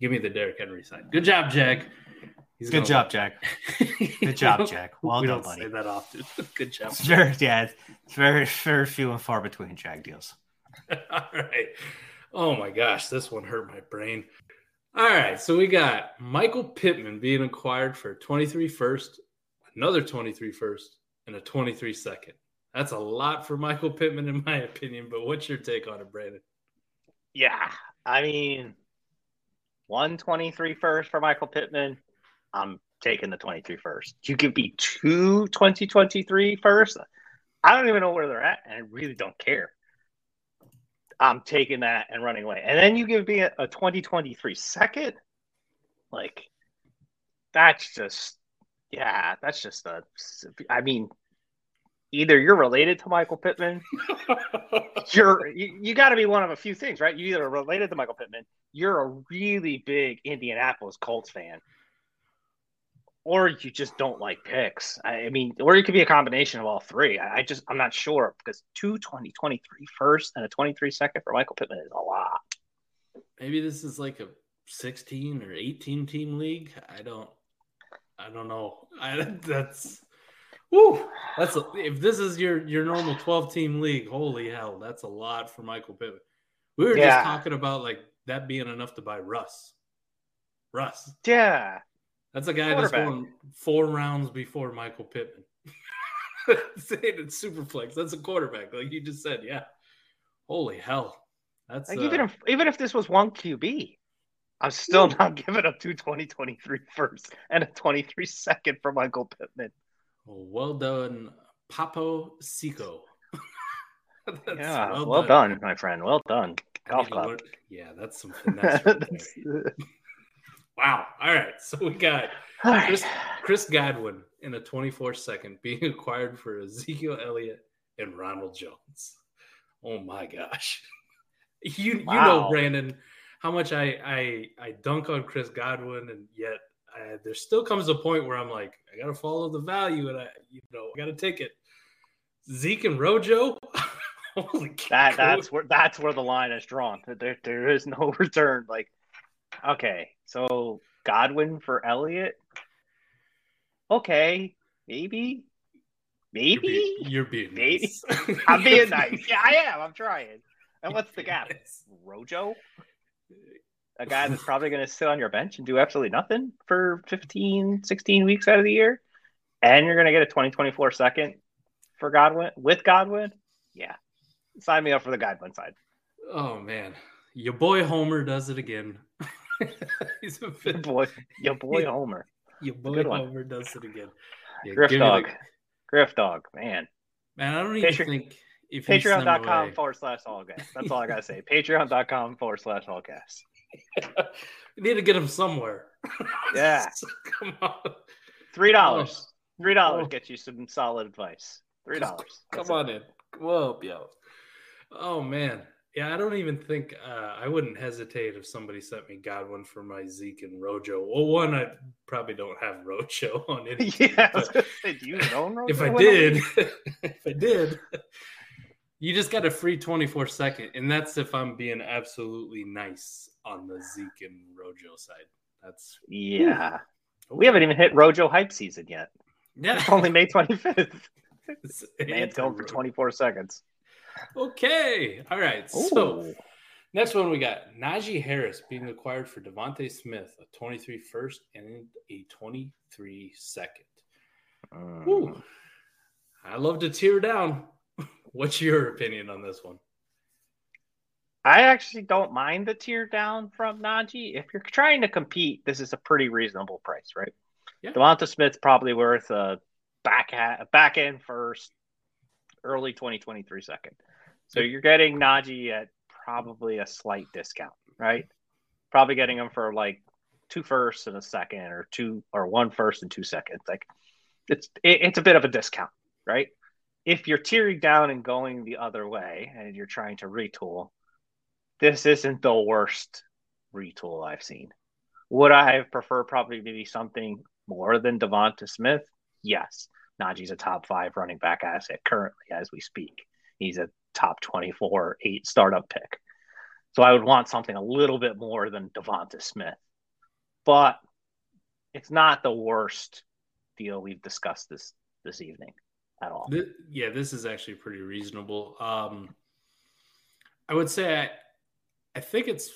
Give 0.00 0.10
me 0.10 0.18
the 0.18 0.30
Derrick 0.30 0.56
Henry 0.58 0.82
side. 0.82 1.04
Good 1.12 1.24
job, 1.24 1.50
Jack. 1.50 1.86
He's 2.58 2.70
Good 2.70 2.84
job, 2.84 3.10
Jack. 3.10 3.44
Good 4.20 4.36
job, 4.36 4.66
Jack. 4.68 4.94
Well 5.02 5.20
we 5.20 5.26
done, 5.26 5.38
don't 5.38 5.44
buddy. 5.44 5.62
say 5.62 5.68
that 5.68 5.86
often. 5.86 6.22
Good 6.54 6.72
job. 6.72 6.92
It's 6.92 7.00
very, 7.00 7.34
yeah, 7.38 7.62
it's 7.64 8.14
very, 8.14 8.46
very 8.46 8.86
few 8.86 9.10
and 9.10 9.20
far 9.20 9.40
between 9.40 9.74
Jack 9.76 10.04
deals. 10.04 10.34
all 11.10 11.26
right. 11.32 11.68
Oh 12.32 12.56
my 12.56 12.70
gosh, 12.70 13.08
this 13.08 13.30
one 13.30 13.44
hurt 13.44 13.68
my 13.68 13.80
brain. 13.90 14.24
All 14.96 15.04
right, 15.04 15.40
so 15.40 15.56
we 15.56 15.66
got 15.66 16.12
Michael 16.20 16.62
Pittman 16.64 17.18
being 17.18 17.42
acquired 17.42 17.96
for 17.96 18.14
23 18.14 18.68
first 18.68 19.20
another 19.76 20.02
23 20.02 20.52
first, 20.52 20.96
and 21.26 21.36
a 21.36 21.40
23 21.40 21.92
second. 21.92 22.34
That's 22.74 22.92
a 22.92 22.98
lot 22.98 23.46
for 23.46 23.56
Michael 23.56 23.90
Pittman, 23.90 24.28
in 24.28 24.42
my 24.44 24.58
opinion. 24.62 25.08
But 25.10 25.26
what's 25.26 25.48
your 25.48 25.58
take 25.58 25.86
on 25.86 26.00
it, 26.00 26.10
Brandon? 26.10 26.40
Yeah, 27.32 27.70
I 28.04 28.22
mean, 28.22 28.74
one 29.86 30.16
23 30.16 30.74
first 30.74 31.10
for 31.10 31.20
Michael 31.20 31.46
Pittman. 31.46 31.98
I'm 32.54 32.80
taking 33.02 33.30
the 33.30 33.36
23 33.36 33.76
first. 33.76 34.14
You 34.22 34.36
give 34.36 34.56
me 34.56 34.74
two 34.78 35.46
2023 35.48 36.56
first. 36.56 36.96
I 37.62 37.76
don't 37.76 37.88
even 37.88 38.00
know 38.00 38.12
where 38.12 38.28
they're 38.28 38.42
at, 38.42 38.60
and 38.64 38.74
I 38.74 38.78
really 38.90 39.14
don't 39.14 39.36
care. 39.38 39.70
I'm 41.20 41.42
taking 41.42 41.80
that 41.80 42.06
and 42.10 42.24
running 42.24 42.44
away. 42.44 42.62
And 42.64 42.78
then 42.78 42.96
you 42.96 43.06
give 43.06 43.28
me 43.28 43.40
a, 43.40 43.52
a 43.58 43.66
2023 43.66 44.54
second. 44.54 45.14
Like, 46.10 46.42
that's 47.52 47.94
just 47.94 48.38
yeah, 48.94 49.34
that's 49.42 49.60
just 49.60 49.86
a. 49.86 50.02
I 50.70 50.80
mean, 50.80 51.08
either 52.12 52.38
you're 52.38 52.54
related 52.54 53.00
to 53.00 53.08
Michael 53.08 53.36
Pittman, 53.36 53.80
you're 55.12 55.46
you, 55.48 55.78
you 55.82 55.94
got 55.94 56.10
to 56.10 56.16
be 56.16 56.26
one 56.26 56.44
of 56.44 56.50
a 56.50 56.56
few 56.56 56.74
things, 56.74 57.00
right? 57.00 57.16
You 57.16 57.34
either 57.34 57.48
related 57.48 57.90
to 57.90 57.96
Michael 57.96 58.14
Pittman, 58.14 58.44
you're 58.72 59.00
a 59.00 59.22
really 59.30 59.82
big 59.84 60.20
Indianapolis 60.24 60.96
Colts 60.96 61.30
fan, 61.30 61.58
or 63.24 63.48
you 63.48 63.70
just 63.70 63.96
don't 63.96 64.20
like 64.20 64.44
picks. 64.44 64.98
I, 65.04 65.28
mean, 65.30 65.54
or 65.60 65.74
it 65.76 65.84
could 65.84 65.94
be 65.94 66.02
a 66.02 66.06
combination 66.06 66.60
of 66.60 66.66
all 66.66 66.80
three. 66.80 67.18
I, 67.18 67.36
I 67.36 67.42
just 67.42 67.64
I'm 67.68 67.78
not 67.78 67.94
sure 67.94 68.34
because 68.38 68.62
two 68.74 68.98
2023 68.98 69.86
first 69.98 70.32
and 70.36 70.44
a 70.44 70.48
23 70.48 70.90
second 70.90 71.22
for 71.22 71.32
Michael 71.32 71.56
Pittman 71.56 71.78
is 71.78 71.92
a 71.92 72.00
lot. 72.00 72.40
Maybe 73.40 73.60
this 73.60 73.84
is 73.84 73.98
like 73.98 74.20
a 74.20 74.28
16 74.66 75.42
or 75.42 75.52
18 75.52 76.06
team 76.06 76.38
league. 76.38 76.72
I 76.88 77.02
don't 77.02 77.28
I 78.18 78.30
don't 78.30 78.48
know. 78.48 78.86
I, 79.00 79.22
that's 79.42 80.04
whoo. 80.70 81.08
That's 81.36 81.56
a, 81.56 81.64
if 81.74 82.00
this 82.00 82.18
is 82.18 82.38
your 82.38 82.66
your 82.66 82.84
normal 82.84 83.16
twelve 83.16 83.52
team 83.52 83.80
league. 83.80 84.08
Holy 84.08 84.50
hell, 84.50 84.78
that's 84.78 85.02
a 85.02 85.08
lot 85.08 85.50
for 85.50 85.62
Michael 85.62 85.94
Pittman. 85.94 86.20
We 86.76 86.86
were 86.86 86.96
yeah. 86.96 87.16
just 87.16 87.24
talking 87.24 87.52
about 87.52 87.82
like 87.82 88.00
that 88.26 88.48
being 88.48 88.68
enough 88.68 88.94
to 88.94 89.02
buy 89.02 89.18
Russ. 89.18 89.72
Russ. 90.72 91.12
Yeah. 91.26 91.78
That's 92.34 92.48
a 92.48 92.52
guy 92.52 92.74
that's 92.74 92.90
going 92.90 93.28
four 93.54 93.86
rounds 93.86 94.28
before 94.28 94.72
Michael 94.72 95.04
Pittman. 95.04 95.44
Saying 96.76 97.00
it's 97.02 97.38
super 97.38 97.64
flex. 97.64 97.94
That's 97.94 98.12
a 98.12 98.18
quarterback, 98.18 98.74
like 98.74 98.90
you 98.92 99.00
just 99.00 99.22
said. 99.22 99.40
Yeah. 99.44 99.62
Holy 100.48 100.76
hell. 100.76 101.16
That's 101.68 101.88
like 101.88 102.00
uh, 102.00 102.02
even 102.02 102.20
if 102.20 102.36
even 102.48 102.68
if 102.68 102.76
this 102.76 102.92
was 102.92 103.08
one 103.08 103.30
QB, 103.30 103.96
I'm 104.60 104.70
still 104.72 105.08
not 105.08 105.36
giving 105.36 105.64
up 105.64 105.78
two 105.78 105.94
2023 105.94 106.80
first 106.96 107.32
and 107.48 107.62
a 107.62 107.66
23 107.66 108.26
second 108.26 108.78
for 108.82 108.92
Michael 108.92 109.26
Pittman. 109.26 109.70
Well 110.26 110.74
done, 110.74 111.30
Papo 111.72 112.30
Sico. 112.42 113.02
yeah, 114.56 114.92
well, 114.92 115.06
well 115.06 115.22
done. 115.22 115.50
done. 115.50 115.60
my 115.62 115.76
friend. 115.76 116.02
Well 116.02 116.20
done. 116.26 116.56
Golf 116.88 117.08
club. 117.08 117.40
Yeah, 117.70 117.92
that's 117.96 118.20
some 118.20 118.32
finesse. 118.32 118.82
Wow. 120.76 121.06
All 121.20 121.34
right. 121.34 121.54
So 121.60 121.78
we 121.80 121.90
got 121.90 122.30
Chris, 122.60 123.04
Chris 123.42 123.68
Godwin 123.68 124.22
in 124.42 124.54
a 124.54 124.60
24 124.60 125.14
second 125.14 125.58
being 125.62 125.84
acquired 125.84 126.38
for 126.38 126.60
Ezekiel 126.60 127.18
Elliott 127.24 127.60
and 127.98 128.16
Ronald 128.16 128.56
Jones. 128.56 129.16
Oh 129.84 129.98
my 129.98 130.26
gosh. 130.26 130.82
You 131.78 132.04
wow. 132.06 132.12
you 132.12 132.20
know 132.20 132.50
Brandon 132.50 132.94
how 133.44 133.50
much 133.50 133.72
I 133.74 133.98
I 134.04 134.46
I 134.58 134.70
dunk 134.82 135.10
on 135.10 135.22
Chris 135.22 135.50
Godwin, 135.50 136.08
and 136.10 136.24
yet 136.34 136.58
I, 136.94 137.16
there 137.22 137.34
still 137.34 137.62
comes 137.62 137.88
a 137.88 137.94
point 137.94 138.26
where 138.26 138.38
I'm 138.38 138.48
like, 138.48 138.72
I 138.92 139.00
gotta 139.00 139.12
follow 139.12 139.50
the 139.50 139.60
value, 139.60 140.08
and 140.08 140.18
I 140.18 140.26
you 140.50 140.62
know 140.72 140.90
I 140.94 140.98
gotta 140.98 141.12
take 141.12 141.40
it. 141.40 141.52
Zeke 142.50 142.84
and 142.84 142.98
Rojo. 142.98 143.58
Holy 144.36 144.74
that 144.88 145.16
that's 145.16 145.52
where 145.52 145.64
that's 145.68 145.98
where 145.98 146.14
the 146.14 146.22
line 146.22 146.52
is 146.52 146.64
drawn. 146.64 147.02
There 147.06 147.36
there 147.44 147.68
is 147.68 147.86
no 147.86 148.14
return. 148.18 148.64
Like, 148.66 148.90
okay, 149.70 150.10
so 150.26 150.80
Godwin 151.04 151.60
for 151.60 151.84
Elliott. 151.84 152.34
Okay, 153.90 154.54
maybe, 154.88 155.44
maybe 156.32 156.96
you're 157.04 157.24
being, 157.24 157.50
you're 157.50 157.50
being 157.50 157.54
maybe. 157.54 157.92
Nice. 158.08 158.38
I'm 158.48 158.64
being 158.64 158.88
nice. 158.88 159.24
Yeah, 159.28 159.40
I 159.42 159.54
am. 159.66 159.80
I'm 159.80 159.94
trying. 159.94 160.40
And 160.82 160.94
what's 160.94 161.14
the 161.14 161.22
gap? 161.22 161.52
Rojo 162.04 162.54
a 163.98 164.06
guy 164.06 164.26
that's 164.28 164.42
probably 164.42 164.70
going 164.70 164.84
to 164.84 164.92
sit 164.92 165.08
on 165.08 165.18
your 165.18 165.28
bench 165.28 165.58
and 165.58 165.66
do 165.66 165.78
absolutely 165.78 166.10
nothing 166.10 166.52
for 166.66 167.02
15, 167.08 167.82
16 167.84 168.24
weeks 168.24 168.48
out 168.48 168.58
of 168.58 168.64
the 168.64 168.72
year, 168.72 169.00
and 169.62 169.86
you're 169.86 169.94
going 169.94 170.06
to 170.06 170.12
get 170.12 170.22
a 170.22 170.26
2024 170.26 170.90
second 170.92 171.34
for 171.98 172.10
Godwin 172.10 172.50
with 172.56 172.82
Godwin, 172.82 173.32
yeah, 173.72 173.94
sign 174.60 174.84
me 174.84 174.92
up 174.92 175.02
for 175.02 175.10
the 175.10 175.18
Godwin 175.18 175.54
side. 175.54 175.74
Oh 176.30 176.58
man, 176.58 176.94
your 177.34 177.52
boy 177.52 177.84
Homer 177.84 178.24
does 178.24 178.50
it 178.50 178.58
again. 178.58 178.98
He's 180.20 180.40
a 180.42 180.52
your 180.64 180.78
boy, 180.78 181.06
your 181.40 181.54
boy 181.54 181.84
Homer. 181.84 182.26
Your 182.60 182.74
boy 182.74 183.02
Homer 183.02 183.44
does 183.44 183.74
it 183.76 183.84
again. 183.84 184.08
Yeah, 184.64 184.74
Griff 184.74 184.90
dog, 184.92 185.24
the... 185.24 185.32
Griff 185.88 186.14
dog, 186.14 186.46
man. 186.54 186.88
Man, 187.36 187.54
I 187.54 187.62
don't 187.62 187.76
even 187.76 187.92
think 187.92 188.36
if 188.70 188.86
patreon.com 188.86 189.72
forward 189.72 189.96
slash 189.96 190.20
all 190.26 190.44
gas. 190.44 190.66
That's 190.74 190.90
all 190.90 191.00
I 191.00 191.06
gotta 191.06 191.22
say. 191.22 191.42
Patreon.com 191.50 192.36
forward 192.36 192.60
slash 192.60 192.84
all 192.88 193.02
gas. 193.02 193.42
we 194.76 194.82
need 194.82 194.94
to 194.94 195.02
get 195.02 195.16
him 195.16 195.28
somewhere. 195.28 195.86
Yeah. 196.54 196.86
so, 196.94 197.06
come 197.38 197.54
on. 197.60 197.92
Three 198.54 198.72
dollars. 198.72 199.26
Oh. 199.28 199.62
Three 199.62 199.74
dollars 199.74 200.04
oh. 200.06 200.08
get 200.08 200.28
you 200.28 200.36
some 200.36 200.66
solid 200.68 201.06
advice. 201.06 201.60
Three 201.84 201.98
dollars. 201.98 202.42
Come 202.52 202.70
on 202.70 202.88
in. 202.88 203.02
We'll 203.40 203.60
help 203.60 203.84
you. 203.84 203.96
Oh 204.92 205.20
man. 205.20 205.62
Yeah, 205.94 206.12
I 206.12 206.16
don't 206.16 206.34
even 206.34 206.58
think 206.58 206.92
uh, 207.06 207.36
I 207.40 207.46
wouldn't 207.46 207.78
hesitate 207.78 208.34
if 208.34 208.44
somebody 208.44 208.80
sent 208.80 209.08
me 209.08 209.16
Godwin 209.16 209.62
for 209.62 209.84
my 209.84 210.06
Zeke 210.08 210.42
and 210.42 210.60
Rojo. 210.60 211.00
Well, 211.00 211.26
one, 211.26 211.54
I 211.54 211.66
probably 212.06 212.34
don't 212.34 212.58
have 212.60 212.78
Rojo 212.84 213.44
on 213.48 213.68
any. 213.70 213.92
Yeah, 213.98 214.32
do 214.82 214.96
you 215.02 215.20
own 215.32 215.54
Rojo? 215.54 215.72
If 215.72 215.80
I 215.80 215.94
did, 215.96 216.36
if 217.02 217.26
I 217.26 217.32
did, 217.32 217.78
you 218.98 219.14
just 219.14 219.30
got 219.30 219.46
a 219.46 219.50
free 219.50 219.76
24 219.76 220.26
second, 220.26 220.70
and 220.74 220.90
that's 220.90 221.16
if 221.16 221.32
I'm 221.32 221.54
being 221.54 221.80
absolutely 221.80 222.64
nice 222.64 223.30
on 223.44 223.68
the 223.68 223.80
Zeke 223.80 224.28
and 224.28 224.40
Rojo 224.58 224.96
side. 224.96 225.26
That's 225.62 226.00
yeah. 226.08 226.78
Ooh. 227.30 227.36
We 227.36 227.46
haven't 227.46 227.62
even 227.62 227.76
hit 227.76 227.94
Rojo 227.94 228.28
hype 228.28 228.52
season 228.52 228.86
yet. 228.88 229.10
Yeah, 229.56 229.76
it's 229.78 229.88
only 229.88 230.10
May 230.10 230.26
25th. 230.26 230.90
Man, 232.06 232.30
going 232.34 232.56
for 232.56 232.64
24 232.64 233.12
seconds. 233.12 233.62
Okay, 234.36 235.22
all 235.30 235.38
right. 235.38 235.64
Ooh. 235.74 235.88
So 235.88 236.34
next 236.92 237.14
one 237.14 237.30
we 237.30 237.38
got 237.38 237.74
Najee 237.80 238.22
Harris 238.22 238.62
being 238.68 238.88
acquired 238.88 239.28
for 239.28 239.40
DeVonta 239.40 239.90
Smith, 239.90 240.36
a 240.40 240.56
23 240.56 241.00
first 241.00 241.42
and 241.54 241.86
a 242.10 242.24
23 242.30 243.32
second. 243.36 243.84
Um. 244.72 245.42
I 246.44 246.56
love 246.56 246.80
to 246.80 246.90
tear 246.90 247.20
down. 247.20 247.64
What's 248.32 248.60
your 248.60 248.88
opinion 248.88 249.30
on 249.30 249.42
this 249.42 249.60
one? 249.62 249.78
I 251.44 251.62
actually 251.62 252.02
don't 252.02 252.32
mind 252.32 252.66
the 252.66 252.74
tear 252.74 253.06
down 253.06 253.50
from 253.56 253.80
Najee. 253.80 254.36
If 254.38 254.46
you're 254.52 254.62
trying 254.62 255.02
to 255.02 255.08
compete, 255.08 255.64
this 255.64 255.80
is 255.80 255.92
a 255.92 255.98
pretty 255.98 256.28
reasonable 256.28 256.80
price, 256.84 257.12
right? 257.16 257.34
Yeah. 257.82 257.92
Devonta 257.92 258.26
Smith's 258.26 258.58
probably 258.60 258.94
worth 258.94 259.30
a 259.30 259.58
back 260.04 260.30
ha- 260.32 260.64
back 260.72 260.96
end 260.96 261.22
first, 261.22 261.70
early 262.64 262.92
2023 262.92 263.62
second. 263.62 263.94
So 264.48 264.60
you're 264.60 264.80
getting 264.80 265.18
Najee 265.18 265.70
at 265.70 265.88
probably 266.24 266.78
a 266.78 266.86
slight 266.86 267.26
discount, 267.32 267.72
right? 267.98 268.26
Probably 268.90 269.14
getting 269.14 269.38
him 269.38 269.50
for 269.52 269.72
like 269.72 270.02
two 270.48 270.62
firsts 270.62 271.06
and 271.06 271.16
a 271.16 271.22
second, 271.22 271.60
or 271.60 271.88
two 271.90 272.22
or 272.32 272.46
one 272.46 272.70
first 272.70 273.02
and 273.02 273.10
two 273.10 273.24
seconds. 273.24 273.60
Like 273.68 273.86
it's 274.48 274.68
it, 274.82 275.02
it's 275.02 275.18
a 275.18 275.22
bit 275.22 275.36
of 275.36 275.44
a 275.44 275.48
discount, 275.48 275.90
right? 276.26 276.48
If 277.04 277.28
you're 277.28 277.38
tearing 277.38 277.80
down 277.80 278.10
and 278.10 278.24
going 278.24 278.64
the 278.64 278.78
other 278.78 279.06
way, 279.06 279.52
and 279.56 279.74
you're 279.74 279.86
trying 279.86 280.16
to 280.18 280.26
retool, 280.26 280.90
this 281.80 282.06
isn't 282.06 282.40
the 282.40 282.54
worst 282.54 283.22
retool 283.74 284.26
I've 284.26 284.42
seen. 284.42 284.70
Would 285.30 285.52
I 285.52 285.76
have 285.76 285.90
preferred 285.90 286.24
probably 286.24 286.60
maybe 286.60 286.84
something 286.84 287.42
more 287.66 287.98
than 287.98 288.18
Devonta 288.18 288.68
Smith? 288.68 289.02
Yes. 289.42 289.88
Najee's 290.20 290.50
a 290.50 290.56
top 290.56 290.86
five 290.86 291.16
running 291.16 291.38
back 291.38 291.64
asset 291.64 292.00
currently 292.04 292.46
as 292.52 292.70
we 292.72 292.80
speak. 292.80 293.26
He's 293.58 293.78
a 293.78 293.88
top 294.14 294.40
24, 294.40 295.18
eight 295.22 295.46
startup 295.46 295.88
pick. 295.88 296.20
So 296.92 297.02
I 297.02 297.12
would 297.12 297.24
want 297.24 297.48
something 297.48 297.74
a 297.74 297.82
little 297.82 298.18
bit 298.18 298.36
more 298.36 298.70
than 298.70 298.90
Devonta 298.96 299.42
Smith. 299.42 299.74
But 300.64 300.98
it's 301.92 302.10
not 302.10 302.42
the 302.42 302.52
worst 302.52 303.22
deal 303.76 304.00
we've 304.00 304.22
discussed 304.22 304.68
this 304.70 304.92
this 305.24 305.40
evening 305.40 305.72
at 306.22 306.30
all. 306.30 306.48
Yeah, 306.90 307.10
this 307.10 307.32
is 307.32 307.46
actually 307.46 307.74
pretty 307.74 308.00
reasonable. 308.00 308.76
Um, 308.80 309.34
I 310.68 310.74
would 310.74 310.90
say 310.90 311.18
I, 311.18 311.30
I 312.16 312.20
think 312.20 312.48
it's 312.48 312.70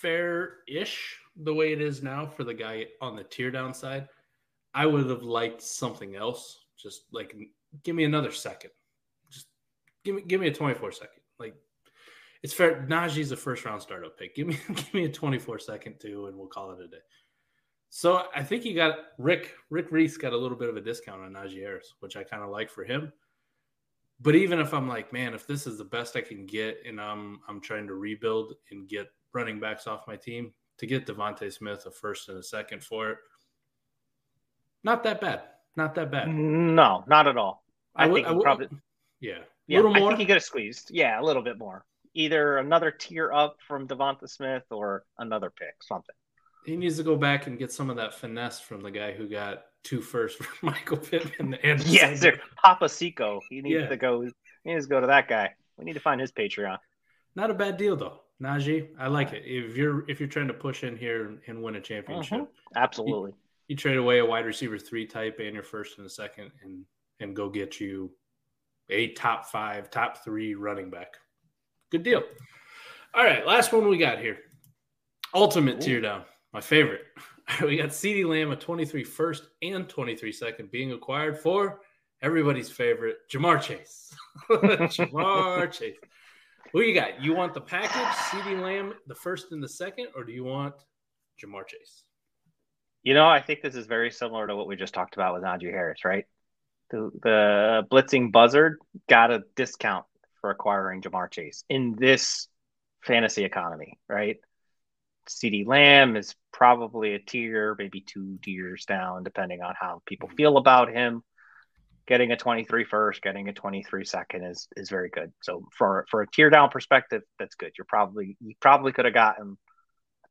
fair-ish 0.00 1.16
the 1.36 1.54
way 1.54 1.72
it 1.72 1.80
is 1.80 2.02
now 2.02 2.26
for 2.26 2.44
the 2.44 2.54
guy 2.54 2.86
on 3.00 3.16
the 3.16 3.24
tier 3.24 3.50
down 3.50 3.74
side. 3.74 4.08
I 4.72 4.86
would 4.86 5.08
have 5.08 5.22
liked 5.22 5.62
something 5.62 6.14
else. 6.14 6.63
Just 6.84 7.04
like 7.12 7.34
give 7.82 7.96
me 7.96 8.04
another 8.04 8.30
second. 8.30 8.70
Just 9.30 9.46
give 10.04 10.14
me 10.14 10.22
give 10.22 10.40
me 10.40 10.48
a 10.48 10.54
24 10.54 10.92
second. 10.92 11.22
Like 11.40 11.54
it's 12.42 12.52
fair. 12.52 12.86
Najee's 12.88 13.32
a 13.32 13.36
first 13.36 13.64
round 13.64 13.80
startup 13.80 14.18
pick. 14.18 14.36
Give 14.36 14.46
me 14.46 14.58
give 14.68 14.92
me 14.92 15.06
a 15.06 15.12
24 15.12 15.58
second 15.58 15.98
too, 15.98 16.26
and 16.26 16.36
we'll 16.36 16.46
call 16.46 16.72
it 16.72 16.80
a 16.80 16.86
day. 16.86 16.98
So 17.88 18.24
I 18.36 18.42
think 18.42 18.66
you 18.66 18.74
got 18.74 18.98
Rick 19.16 19.54
Rick 19.70 19.90
Reese 19.90 20.18
got 20.18 20.34
a 20.34 20.36
little 20.36 20.58
bit 20.58 20.68
of 20.68 20.76
a 20.76 20.80
discount 20.82 21.22
on 21.22 21.32
Najee 21.32 21.62
Harris, 21.62 21.94
which 22.00 22.18
I 22.18 22.22
kind 22.22 22.42
of 22.42 22.50
like 22.50 22.70
for 22.70 22.84
him. 22.84 23.10
But 24.20 24.34
even 24.34 24.60
if 24.60 24.74
I'm 24.74 24.88
like, 24.88 25.10
man, 25.10 25.32
if 25.32 25.46
this 25.46 25.66
is 25.66 25.78
the 25.78 25.84
best 25.84 26.16
I 26.16 26.20
can 26.20 26.44
get, 26.44 26.82
and 26.86 27.00
I'm 27.00 27.40
I'm 27.48 27.62
trying 27.62 27.86
to 27.86 27.94
rebuild 27.94 28.52
and 28.70 28.86
get 28.86 29.06
running 29.32 29.58
backs 29.58 29.86
off 29.86 30.06
my 30.06 30.16
team, 30.16 30.52
to 30.78 30.86
get 30.86 31.06
Devonte 31.06 31.50
Smith 31.50 31.86
a 31.86 31.90
first 31.90 32.28
and 32.28 32.36
a 32.36 32.42
second 32.42 32.84
for 32.84 33.10
it, 33.10 33.18
not 34.82 35.02
that 35.04 35.22
bad. 35.22 35.44
Not 35.76 35.94
that 35.96 36.10
bad. 36.10 36.28
No, 36.28 37.04
not 37.06 37.26
at 37.26 37.36
all. 37.36 37.64
I, 37.96 38.04
I 38.04 38.06
would- 38.06 38.14
think 38.16 38.26
I 38.28 38.34
he 38.34 38.40
probably 38.42 38.68
Yeah, 39.20 39.38
yeah, 39.66 39.78
little 39.78 39.94
I 39.96 40.00
more. 40.00 40.10
think 40.10 40.20
he 40.20 40.26
could 40.26 40.36
have 40.36 40.42
squeezed. 40.44 40.90
Yeah, 40.92 41.20
a 41.20 41.22
little 41.22 41.42
bit 41.42 41.58
more. 41.58 41.84
Either 42.14 42.58
another 42.58 42.90
tier 42.92 43.32
up 43.32 43.56
from 43.66 43.88
Devonta 43.88 44.28
Smith 44.28 44.62
or 44.70 45.04
another 45.18 45.50
pick, 45.50 45.82
something. 45.82 46.14
He 46.64 46.76
needs 46.76 46.96
to 46.96 47.02
go 47.02 47.16
back 47.16 47.46
and 47.46 47.58
get 47.58 47.72
some 47.72 47.90
of 47.90 47.96
that 47.96 48.14
finesse 48.14 48.60
from 48.60 48.80
the 48.82 48.90
guy 48.90 49.12
who 49.12 49.28
got 49.28 49.64
two 49.82 50.00
first 50.00 50.38
for 50.42 50.66
Michael 50.66 50.96
Pittman 50.98 51.54
and 51.62 51.82
Yes, 51.86 52.20
sir. 52.20 52.38
Papa 52.62 52.88
Seco. 52.88 53.40
He 53.50 53.60
needs 53.62 53.82
Yeah. 53.82 53.88
to 53.88 53.96
go. 53.96 54.22
He 54.22 54.30
needs 54.72 54.86
to 54.86 54.90
go 54.90 55.00
to 55.00 55.08
that 55.08 55.28
guy. 55.28 55.50
We 55.76 55.84
need 55.84 55.94
to 55.94 56.00
find 56.00 56.20
his 56.20 56.30
Patreon. 56.32 56.78
Not 57.34 57.50
a 57.50 57.54
bad 57.54 57.76
deal 57.76 57.96
though. 57.96 58.20
Najee, 58.42 58.88
I 58.98 59.08
like 59.08 59.32
it. 59.32 59.42
If 59.44 59.76
you're 59.76 60.08
if 60.08 60.20
you're 60.20 60.28
trying 60.28 60.48
to 60.48 60.54
push 60.54 60.84
in 60.84 60.96
here 60.96 61.38
and, 61.46 61.62
win 61.62 61.76
a 61.76 61.80
championship, 61.80 62.40
Mhm. 62.42 62.46
Absolutely. 62.76 63.32
You 63.68 63.76
trade 63.76 63.96
away 63.96 64.18
a 64.18 64.24
wide 64.24 64.46
receiver 64.46 64.78
three 64.78 65.06
type 65.06 65.38
and 65.40 65.54
your 65.54 65.62
first 65.62 65.98
and 65.98 66.06
a 66.06 66.10
second 66.10 66.50
and 66.62 66.84
and 67.20 67.34
go 67.34 67.48
get 67.48 67.80
you 67.80 68.10
a 68.90 69.12
top 69.12 69.46
five, 69.46 69.90
top 69.90 70.24
three 70.24 70.54
running 70.54 70.90
back. 70.90 71.14
Good 71.90 72.02
deal. 72.02 72.22
All 73.14 73.24
right, 73.24 73.46
last 73.46 73.72
one 73.72 73.88
we 73.88 73.96
got 73.96 74.18
here. 74.18 74.38
Ultimate 75.34 75.80
tier 75.80 76.00
down. 76.00 76.22
My 76.52 76.60
favorite. 76.60 77.02
we 77.62 77.76
got 77.76 77.88
CeeDee 77.88 78.26
Lamb, 78.26 78.50
a 78.50 78.56
23 78.56 79.04
first 79.04 79.44
and 79.62 79.88
23 79.88 80.32
second 80.32 80.70
being 80.70 80.92
acquired 80.92 81.38
for 81.38 81.80
everybody's 82.22 82.70
favorite, 82.70 83.18
Ja'Marr 83.32 83.60
Chase. 83.60 84.12
Ja'Marr 84.50 85.70
Chase. 85.70 85.96
Who 86.72 86.80
you 86.80 86.94
got? 86.94 87.22
You 87.22 87.34
want 87.34 87.54
the 87.54 87.60
package, 87.60 88.16
CeeDee 88.16 88.60
Lamb, 88.60 88.94
the 89.06 89.14
first 89.14 89.52
and 89.52 89.62
the 89.62 89.68
second, 89.68 90.08
or 90.16 90.24
do 90.24 90.32
you 90.32 90.44
want 90.44 90.74
Ja'Marr 91.42 91.66
Chase? 91.66 92.04
You 93.04 93.12
know, 93.14 93.26
I 93.26 93.40
think 93.40 93.60
this 93.60 93.76
is 93.76 93.86
very 93.86 94.10
similar 94.10 94.46
to 94.46 94.56
what 94.56 94.66
we 94.66 94.76
just 94.76 94.94
talked 94.94 95.14
about 95.14 95.34
with 95.34 95.42
Najee 95.42 95.70
Harris, 95.70 96.04
right? 96.04 96.24
The, 96.90 97.10
the 97.22 97.86
blitzing 97.90 98.32
buzzard 98.32 98.78
got 99.08 99.30
a 99.30 99.44
discount 99.56 100.06
for 100.40 100.50
acquiring 100.50 101.02
Ja'Marr 101.02 101.30
Chase 101.30 101.64
in 101.68 101.94
this 101.98 102.48
fantasy 103.02 103.44
economy, 103.44 103.98
right? 104.08 104.38
CeeDee 105.28 105.66
Lamb 105.66 106.16
is 106.16 106.34
probably 106.52 107.14
a 107.14 107.18
tier, 107.18 107.74
maybe 107.78 108.00
two 108.00 108.38
tiers 108.42 108.84
down, 108.84 109.22
depending 109.22 109.60
on 109.60 109.74
how 109.78 110.02
people 110.06 110.28
mm-hmm. 110.28 110.36
feel 110.36 110.56
about 110.56 110.90
him. 110.90 111.22
Getting 112.06 112.32
a 112.32 112.36
23 112.36 112.84
first, 112.84 113.22
getting 113.22 113.48
a 113.48 113.54
23 113.54 114.04
second 114.04 114.44
is 114.44 114.68
is 114.76 114.90
very 114.90 115.08
good. 115.08 115.32
So 115.42 115.66
for 115.76 116.04
for 116.10 116.20
a 116.20 116.26
tier 116.30 116.50
down 116.50 116.68
perspective, 116.68 117.22
that's 117.38 117.54
good. 117.54 117.72
You're 117.78 117.86
probably 117.86 118.36
you 118.40 118.54
probably 118.60 118.92
could 118.92 119.06
have 119.06 119.14
gotten 119.14 119.56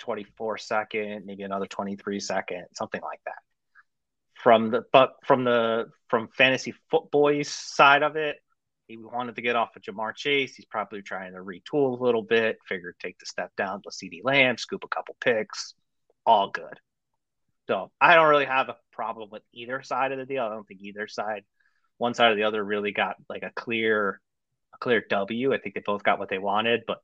24 0.03 0.57
second, 0.57 1.25
maybe 1.25 1.43
another 1.43 1.65
23 1.65 2.19
second, 2.19 2.65
something 2.73 3.01
like 3.01 3.21
that. 3.25 3.39
From 4.35 4.71
the 4.71 4.83
but 4.91 5.13
from 5.25 5.45
the 5.45 5.85
from 6.09 6.27
fantasy 6.27 6.73
footboys 6.91 7.47
side 7.47 8.03
of 8.03 8.17
it, 8.17 8.35
he 8.87 8.97
wanted 8.97 9.37
to 9.37 9.41
get 9.41 9.55
off 9.55 9.75
of 9.77 9.81
Ja'Marr 9.81 10.13
Chase. 10.13 10.55
He's 10.55 10.65
probably 10.65 11.01
trying 11.01 11.33
to 11.33 11.39
retool 11.39 11.97
a 11.97 12.03
little 12.03 12.21
bit, 12.21 12.57
figure 12.67 12.93
take 12.99 13.17
the 13.19 13.25
step 13.25 13.51
down 13.55 13.81
to 13.83 13.89
CeeDee 13.89 14.21
Lamb, 14.23 14.57
scoop 14.57 14.83
a 14.83 14.89
couple 14.89 15.15
picks, 15.21 15.73
all 16.25 16.49
good. 16.49 16.79
So 17.67 17.91
I 18.01 18.15
don't 18.15 18.27
really 18.27 18.45
have 18.45 18.67
a 18.67 18.75
problem 18.91 19.29
with 19.31 19.43
either 19.53 19.81
side 19.83 20.11
of 20.11 20.17
the 20.17 20.25
deal. 20.25 20.43
I 20.43 20.49
don't 20.49 20.67
think 20.67 20.81
either 20.81 21.07
side, 21.07 21.43
one 21.97 22.13
side 22.13 22.31
or 22.31 22.35
the 22.35 22.43
other, 22.43 22.61
really 22.61 22.91
got 22.91 23.15
like 23.29 23.43
a 23.43 23.51
clear, 23.55 24.19
a 24.73 24.77
clear 24.79 25.01
W. 25.09 25.53
I 25.53 25.59
think 25.59 25.75
they 25.75 25.81
both 25.85 26.03
got 26.03 26.19
what 26.19 26.27
they 26.27 26.39
wanted. 26.39 26.81
But 26.85 26.99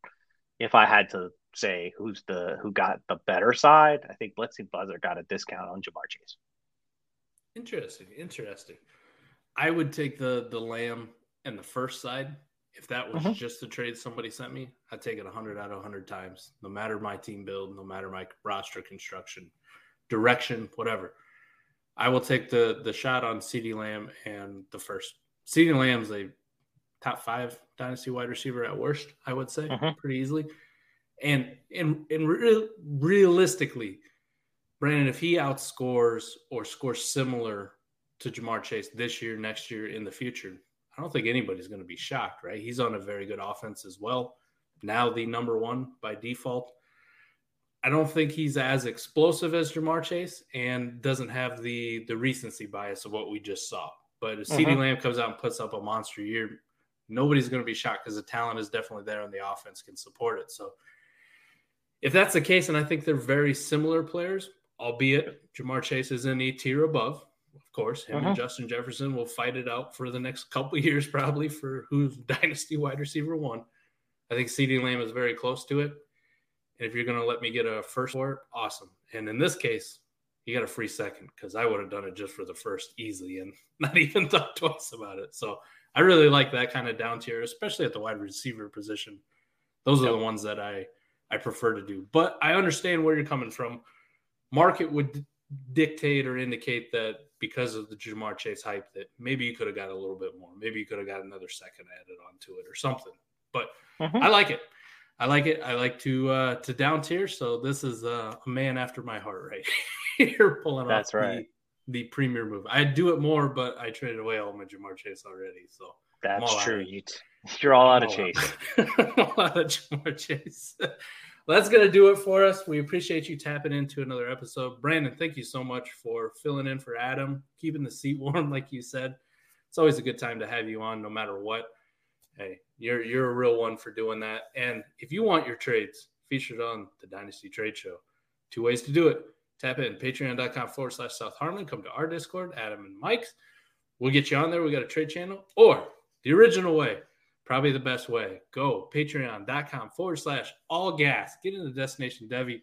if 0.59 0.75
I 0.75 0.85
had 0.85 1.11
to 1.11 1.29
say 1.55 1.93
who's 1.97 2.23
the 2.27 2.57
who 2.61 2.71
got 2.71 3.01
the 3.09 3.17
better 3.27 3.53
side, 3.53 4.05
I 4.09 4.13
think 4.15 4.35
Blitzing 4.35 4.69
Buzzer 4.71 4.99
got 4.99 5.17
a 5.17 5.23
discount 5.23 5.69
on 5.69 5.81
Ja'Marr 5.81 6.07
Chase. 6.09 6.37
Interesting, 7.55 8.07
interesting. 8.15 8.77
I 9.57 9.71
would 9.71 9.91
take 9.91 10.17
the 10.17 10.47
the 10.49 10.59
lamb 10.59 11.09
and 11.45 11.57
the 11.57 11.63
first 11.63 12.01
side. 12.01 12.37
If 12.75 12.87
that 12.87 13.11
was 13.11 13.23
Mhm. 13.23 13.33
just 13.35 13.59
the 13.59 13.67
trade 13.67 13.97
somebody 13.97 14.29
sent 14.29 14.53
me, 14.53 14.71
I'd 14.91 15.01
take 15.01 15.17
it 15.17 15.25
100 15.25 15.57
out 15.57 15.71
of 15.71 15.77
100 15.79 16.07
times. 16.07 16.53
No 16.61 16.69
matter 16.69 16.99
my 16.99 17.17
team 17.17 17.43
build, 17.43 17.75
no 17.75 17.83
matter 17.83 18.09
my 18.09 18.27
roster 18.43 18.81
construction, 18.81 19.51
direction, 20.07 20.69
whatever. 20.75 21.15
I 21.97 22.09
will 22.09 22.21
take 22.21 22.49
the 22.49 22.81
the 22.83 22.93
shot 22.93 23.23
on 23.23 23.39
CeeDee 23.39 23.75
Lamb 23.75 24.11
and 24.25 24.65
the 24.71 24.79
first. 24.79 25.19
CeeDee 25.45 25.75
Lamb's 25.77 26.11
a 26.11 26.31
top 27.01 27.19
five 27.21 27.59
dynasty 27.77 28.11
wide 28.11 28.29
receiver 28.29 28.63
at 28.63 28.77
worst, 28.77 29.13
I 29.25 29.33
would 29.33 29.49
say, 29.49 29.67
Mhm. 29.67 29.97
pretty 29.97 30.17
easily. 30.17 30.45
And 31.21 31.57
and 31.75 32.05
and 32.09 32.27
real, 32.27 32.67
realistically, 32.85 33.99
Brandon, 34.79 35.07
if 35.07 35.19
he 35.19 35.33
outscores 35.35 36.25
or 36.51 36.63
scores 36.63 37.03
similar 37.03 37.73
to 38.19 38.31
Ja'Marr 38.31 38.63
Chase 38.63 38.89
this 38.89 39.21
year, 39.21 39.37
next 39.37 39.69
year, 39.71 39.87
in 39.87 40.03
the 40.03 40.11
future, 40.11 40.61
I 40.97 41.01
don't 41.01 41.11
think 41.11 41.27
anybody's 41.27 41.67
going 41.67 41.81
to 41.81 41.87
be 41.87 41.95
shocked, 41.97 42.43
right? 42.43 42.59
He's 42.61 42.79
on 42.79 42.95
a 42.95 42.99
very 42.99 43.25
good 43.25 43.39
offense 43.41 43.85
as 43.85 43.99
well. 43.99 44.35
Now 44.81 45.09
the 45.09 45.25
number 45.25 45.57
one 45.57 45.93
by 46.01 46.15
default. 46.15 46.71
I 47.83 47.89
don't 47.89 48.09
think 48.09 48.31
he's 48.31 48.57
as 48.57 48.85
explosive 48.85 49.53
as 49.53 49.71
Ja'Marr 49.71 50.03
Chase 50.03 50.43
and 50.53 51.01
doesn't 51.01 51.29
have 51.29 51.61
the 51.61 52.05
the 52.07 52.15
recency 52.17 52.65
bias 52.65 53.05
of 53.05 53.11
what 53.11 53.29
we 53.29 53.39
just 53.39 53.69
saw. 53.69 53.89
But 54.21 54.39
if 54.39 54.47
CD 54.47 54.71
Mhm. 54.71 54.79
Lamb 54.79 54.97
comes 54.97 55.17
out 55.17 55.29
and 55.29 55.37
puts 55.37 55.61
up 55.61 55.73
a 55.73 55.81
monster 55.81 56.21
year, 56.21 56.61
nobody's 57.07 57.47
going 57.47 57.61
to 57.61 57.65
be 57.65 57.73
shocked 57.73 58.03
because 58.03 58.17
the 58.17 58.21
talent 58.23 58.59
is 58.59 58.69
definitely 58.69 59.05
there 59.05 59.21
and 59.21 59.33
the 59.33 59.49
offense 59.49 59.81
can 59.81 59.95
support 59.95 60.39
it. 60.39 60.51
So 60.51 60.73
if 62.01 62.13
that's 62.13 62.33
the 62.33 62.41
case, 62.41 62.69
and 62.69 62.77
I 62.77 62.83
think 62.83 63.03
they're 63.05 63.15
very 63.15 63.53
similar 63.53 64.03
players, 64.03 64.49
albeit 64.79 65.41
Ja'Marr 65.53 65.81
Chase 65.83 66.11
is 66.11 66.25
in 66.25 66.39
a 66.41 66.51
tier 66.51 66.85
above, 66.85 67.25
of 67.55 67.71
course. 67.73 68.05
Him 68.05 68.21
Mhm. 68.23 68.27
and 68.27 68.35
Justin 68.35 68.67
Jefferson 68.67 69.15
will 69.15 69.25
fight 69.25 69.57
it 69.57 69.67
out 69.67 69.95
for 69.95 70.09
the 70.09 70.19
next 70.19 70.45
couple 70.45 70.77
of 70.77 70.83
years, 70.85 71.07
probably 71.07 71.49
for 71.49 71.85
who's 71.89 72.15
dynasty 72.17 72.77
wide 72.77 72.99
receiver 72.99 73.35
one. 73.35 73.65
I 74.31 74.35
think 74.35 74.47
CeeDee 74.49 74.81
Lamb 74.81 75.01
is 75.01 75.11
very 75.11 75.33
close 75.33 75.65
to 75.65 75.79
it. 75.81 75.91
And 76.79 76.87
if 76.87 76.95
you're 76.95 77.03
going 77.05 77.19
to 77.19 77.25
let 77.25 77.41
me 77.41 77.51
get 77.51 77.65
a 77.65 77.83
first 77.83 78.13
for 78.13 78.43
awesome. 78.53 78.89
And 79.13 79.27
in 79.27 79.37
this 79.37 79.55
case, 79.55 79.99
you 80.45 80.53
got 80.53 80.63
a 80.63 80.67
free 80.67 80.87
second 80.87 81.29
because 81.35 81.53
I 81.55 81.65
would 81.65 81.79
have 81.79 81.89
done 81.89 82.05
it 82.05 82.15
just 82.15 82.33
for 82.33 82.45
the 82.45 82.53
first 82.53 82.93
easily 82.97 83.39
and 83.39 83.53
not 83.79 83.97
even 83.97 84.29
thought 84.29 84.55
twice 84.55 84.93
about 84.93 85.19
it. 85.19 85.35
So 85.35 85.59
I 85.95 86.01
really 86.01 86.29
like 86.29 86.51
that 86.53 86.71
kind 86.71 86.87
of 86.87 86.97
down 86.97 87.19
tier, 87.19 87.41
especially 87.41 87.85
at 87.85 87.93
the 87.93 87.99
wide 87.99 88.19
receiver 88.19 88.69
position. 88.69 89.19
Those 89.83 90.01
are 90.03 90.11
the 90.11 90.17
ones 90.17 90.41
that 90.43 90.59
I 90.59 90.85
I 91.31 91.37
prefer 91.37 91.73
to 91.75 91.85
do. 91.85 92.05
But 92.11 92.37
I 92.41 92.53
understand 92.53 93.03
where 93.03 93.15
you're 93.15 93.25
coming 93.25 93.51
from. 93.51 93.81
Market 94.51 94.91
would 94.91 95.25
dictate 95.73 96.25
or 96.27 96.37
indicate 96.37 96.91
that 96.91 97.15
because 97.39 97.75
of 97.75 97.89
the 97.89 97.95
Ja'Marr 97.95 98.37
Chase 98.37 98.61
hype 98.61 98.91
that 98.93 99.09
maybe 99.19 99.45
you 99.45 99.55
could 99.55 99.67
have 99.67 99.75
got 99.75 99.89
a 99.89 99.95
little 99.95 100.17
bit 100.17 100.31
more. 100.39 100.49
Maybe 100.59 100.79
you 100.79 100.85
could 100.85 100.97
have 100.97 101.07
got 101.07 101.21
another 101.23 101.47
second 101.47 101.85
added 102.01 102.17
onto 102.27 102.59
it 102.59 102.65
or 102.67 102.75
something. 102.75 103.13
But 103.53 103.69
Mm-hmm. 104.01 104.17
I 104.17 104.29
like 104.29 104.49
it. 104.49 104.61
I 105.19 105.25
like 105.25 105.45
it. 105.45 105.61
I 105.61 105.73
like 105.73 105.99
to 105.99 106.29
uh 106.29 106.55
to 106.55 106.73
down 106.73 107.01
tier. 107.01 107.27
So 107.27 107.59
this 107.59 107.83
is 107.83 108.05
uh, 108.05 108.35
a 108.45 108.49
man 108.49 108.77
after 108.77 109.03
my 109.03 109.19
heart 109.19 109.51
right 109.51 109.65
here 110.17 110.61
pulling 110.63 110.87
That's 110.87 111.09
off 111.09 111.21
right. 111.21 111.45
the, 111.87 112.03
the 112.03 112.07
premier 112.07 112.45
move. 112.45 112.65
I'd 112.69 112.93
do 112.93 113.09
it 113.13 113.19
more, 113.19 113.49
but 113.49 113.77
I 113.77 113.89
traded 113.89 114.19
away 114.19 114.37
all 114.37 114.53
my 114.53 114.63
Ja'Marr 114.63 114.95
Chase 114.95 115.23
already. 115.25 115.65
So 115.69 115.95
That's 116.23 116.63
true. 116.63 116.79
You 116.79 117.01
t- 117.01 117.13
you're 117.59 117.73
all 117.73 117.91
out 117.91 118.03
of 118.03 118.09
chase. 118.09 118.53
all 118.77 119.41
out 119.41 119.57
of 119.57 119.67
Ja'Marr 119.67 120.17
Chase. 120.17 120.75
Well, 121.49 121.57
that's 121.57 121.69
gonna 121.69 121.89
do 121.89 122.09
it 122.09 122.19
for 122.19 122.45
us. 122.45 122.67
We 122.67 122.77
appreciate 122.77 123.27
you 123.27 123.35
tapping 123.35 123.73
into 123.73 124.03
another 124.03 124.29
episode. 124.29 124.79
Brandon, 124.83 125.15
thank 125.17 125.35
you 125.35 125.43
so 125.43 125.63
much 125.63 125.89
for 125.93 126.31
filling 126.43 126.67
in 126.67 126.77
for 126.77 126.95
Adam, 126.95 127.41
keeping 127.59 127.83
the 127.83 127.89
seat 127.89 128.19
warm, 128.19 128.51
like 128.51 128.71
you 128.71 128.83
said. 128.83 129.15
It's 129.67 129.79
always 129.79 129.97
a 129.97 130.03
good 130.03 130.19
time 130.19 130.37
to 130.41 130.45
have 130.45 130.69
you 130.69 130.83
on, 130.83 131.01
no 131.01 131.09
matter 131.09 131.39
what. 131.39 131.69
Hey, 132.37 132.59
you're 132.77 133.03
you're 133.03 133.31
a 133.31 133.33
real 133.33 133.59
one 133.59 133.77
for 133.77 133.89
doing 133.89 134.19
that. 134.19 134.43
And 134.55 134.83
if 134.99 135.11
you 135.11 135.23
want 135.23 135.47
your 135.47 135.55
trades 135.55 136.09
featured 136.27 136.61
on 136.61 136.87
the 137.01 137.07
Dynasty 137.07 137.49
Trade 137.49 137.75
Show, 137.75 137.95
two 138.51 138.61
ways 138.61 138.83
to 138.83 138.91
do 138.91 139.07
it. 139.07 139.25
Tap 139.59 139.79
in 139.79 139.95
patreon.com 139.95 140.69
forward 140.69 140.93
slash 140.93 141.13
South 141.13 141.35
Harmon. 141.35 141.65
Come 141.65 141.81
to 141.81 141.89
our 141.89 142.05
Discord, 142.05 142.53
Adam 142.57 142.85
and 142.85 142.99
Mike's. 142.99 143.33
We'll 143.97 144.13
get 144.13 144.29
you 144.29 144.37
on 144.37 144.51
there. 144.51 144.61
We 144.61 144.71
got 144.71 144.83
a 144.83 144.87
trade 144.87 145.09
channel. 145.09 145.45
Or 145.57 145.87
the 146.21 146.31
original 146.31 146.77
way, 146.77 146.99
probably 147.49 147.71
the 147.71 147.79
best 147.79 148.07
way. 148.09 148.39
Go 148.53 148.87
patreon.com 148.93 149.89
forward 149.89 150.17
slash 150.17 150.53
all 150.69 150.95
gas. 150.95 151.35
Get 151.43 151.55
into 151.55 151.65
the 151.65 151.73
Destination 151.73 152.29
Devy. 152.29 152.61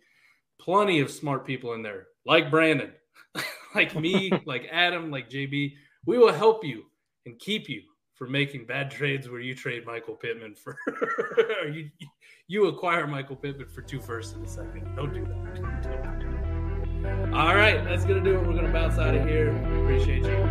Plenty 0.61 1.01
of 1.01 1.11
smart 1.11 1.44
people 1.44 1.75
in 1.75 1.83
there, 1.83 2.07
like 2.25 2.53
Brandon, 2.53 2.92
like 3.75 3.96
me, 3.96 4.31
like 4.46 4.68
Adam, 4.70 5.11
like 5.11 5.29
JB. 5.29 5.75
We 6.07 6.18
will 6.18 6.33
help 6.33 6.64
you 6.64 6.85
and 7.27 7.37
keep 7.40 7.68
you 7.68 7.83
from 8.14 8.31
making 8.31 8.64
bad 8.64 8.90
trades 8.90 9.29
where 9.29 9.40
you 9.40 9.57
trade 9.57 9.85
Michael 9.85 10.14
Pittman 10.14 10.55
for 10.55 10.79
or 11.62 11.68
you 11.68 11.90
you 12.46 12.68
acquire 12.68 13.09
Michael 13.09 13.37
Pittman 13.37 13.66
for 13.68 13.83
two 13.83 14.01
firsts 14.01 14.35
in 14.35 14.44
a 14.44 14.49
second. 14.49 14.94
Don't 14.94 15.12
do 15.12 15.25
that. 15.27 15.57
Don't 15.57 16.20
do 16.20 16.31
that. 17.03 17.35
All 17.35 17.57
right, 17.57 17.85
that's 17.85 18.05
gonna 18.05 18.22
do 18.22 18.37
it. 18.37 18.46
We're 18.46 18.55
gonna 18.55 18.72
bounce 18.72 18.99
out 18.99 19.16
of 19.16 19.27
here. 19.27 19.51
Appreciate 19.83 20.22
you. 20.25 20.46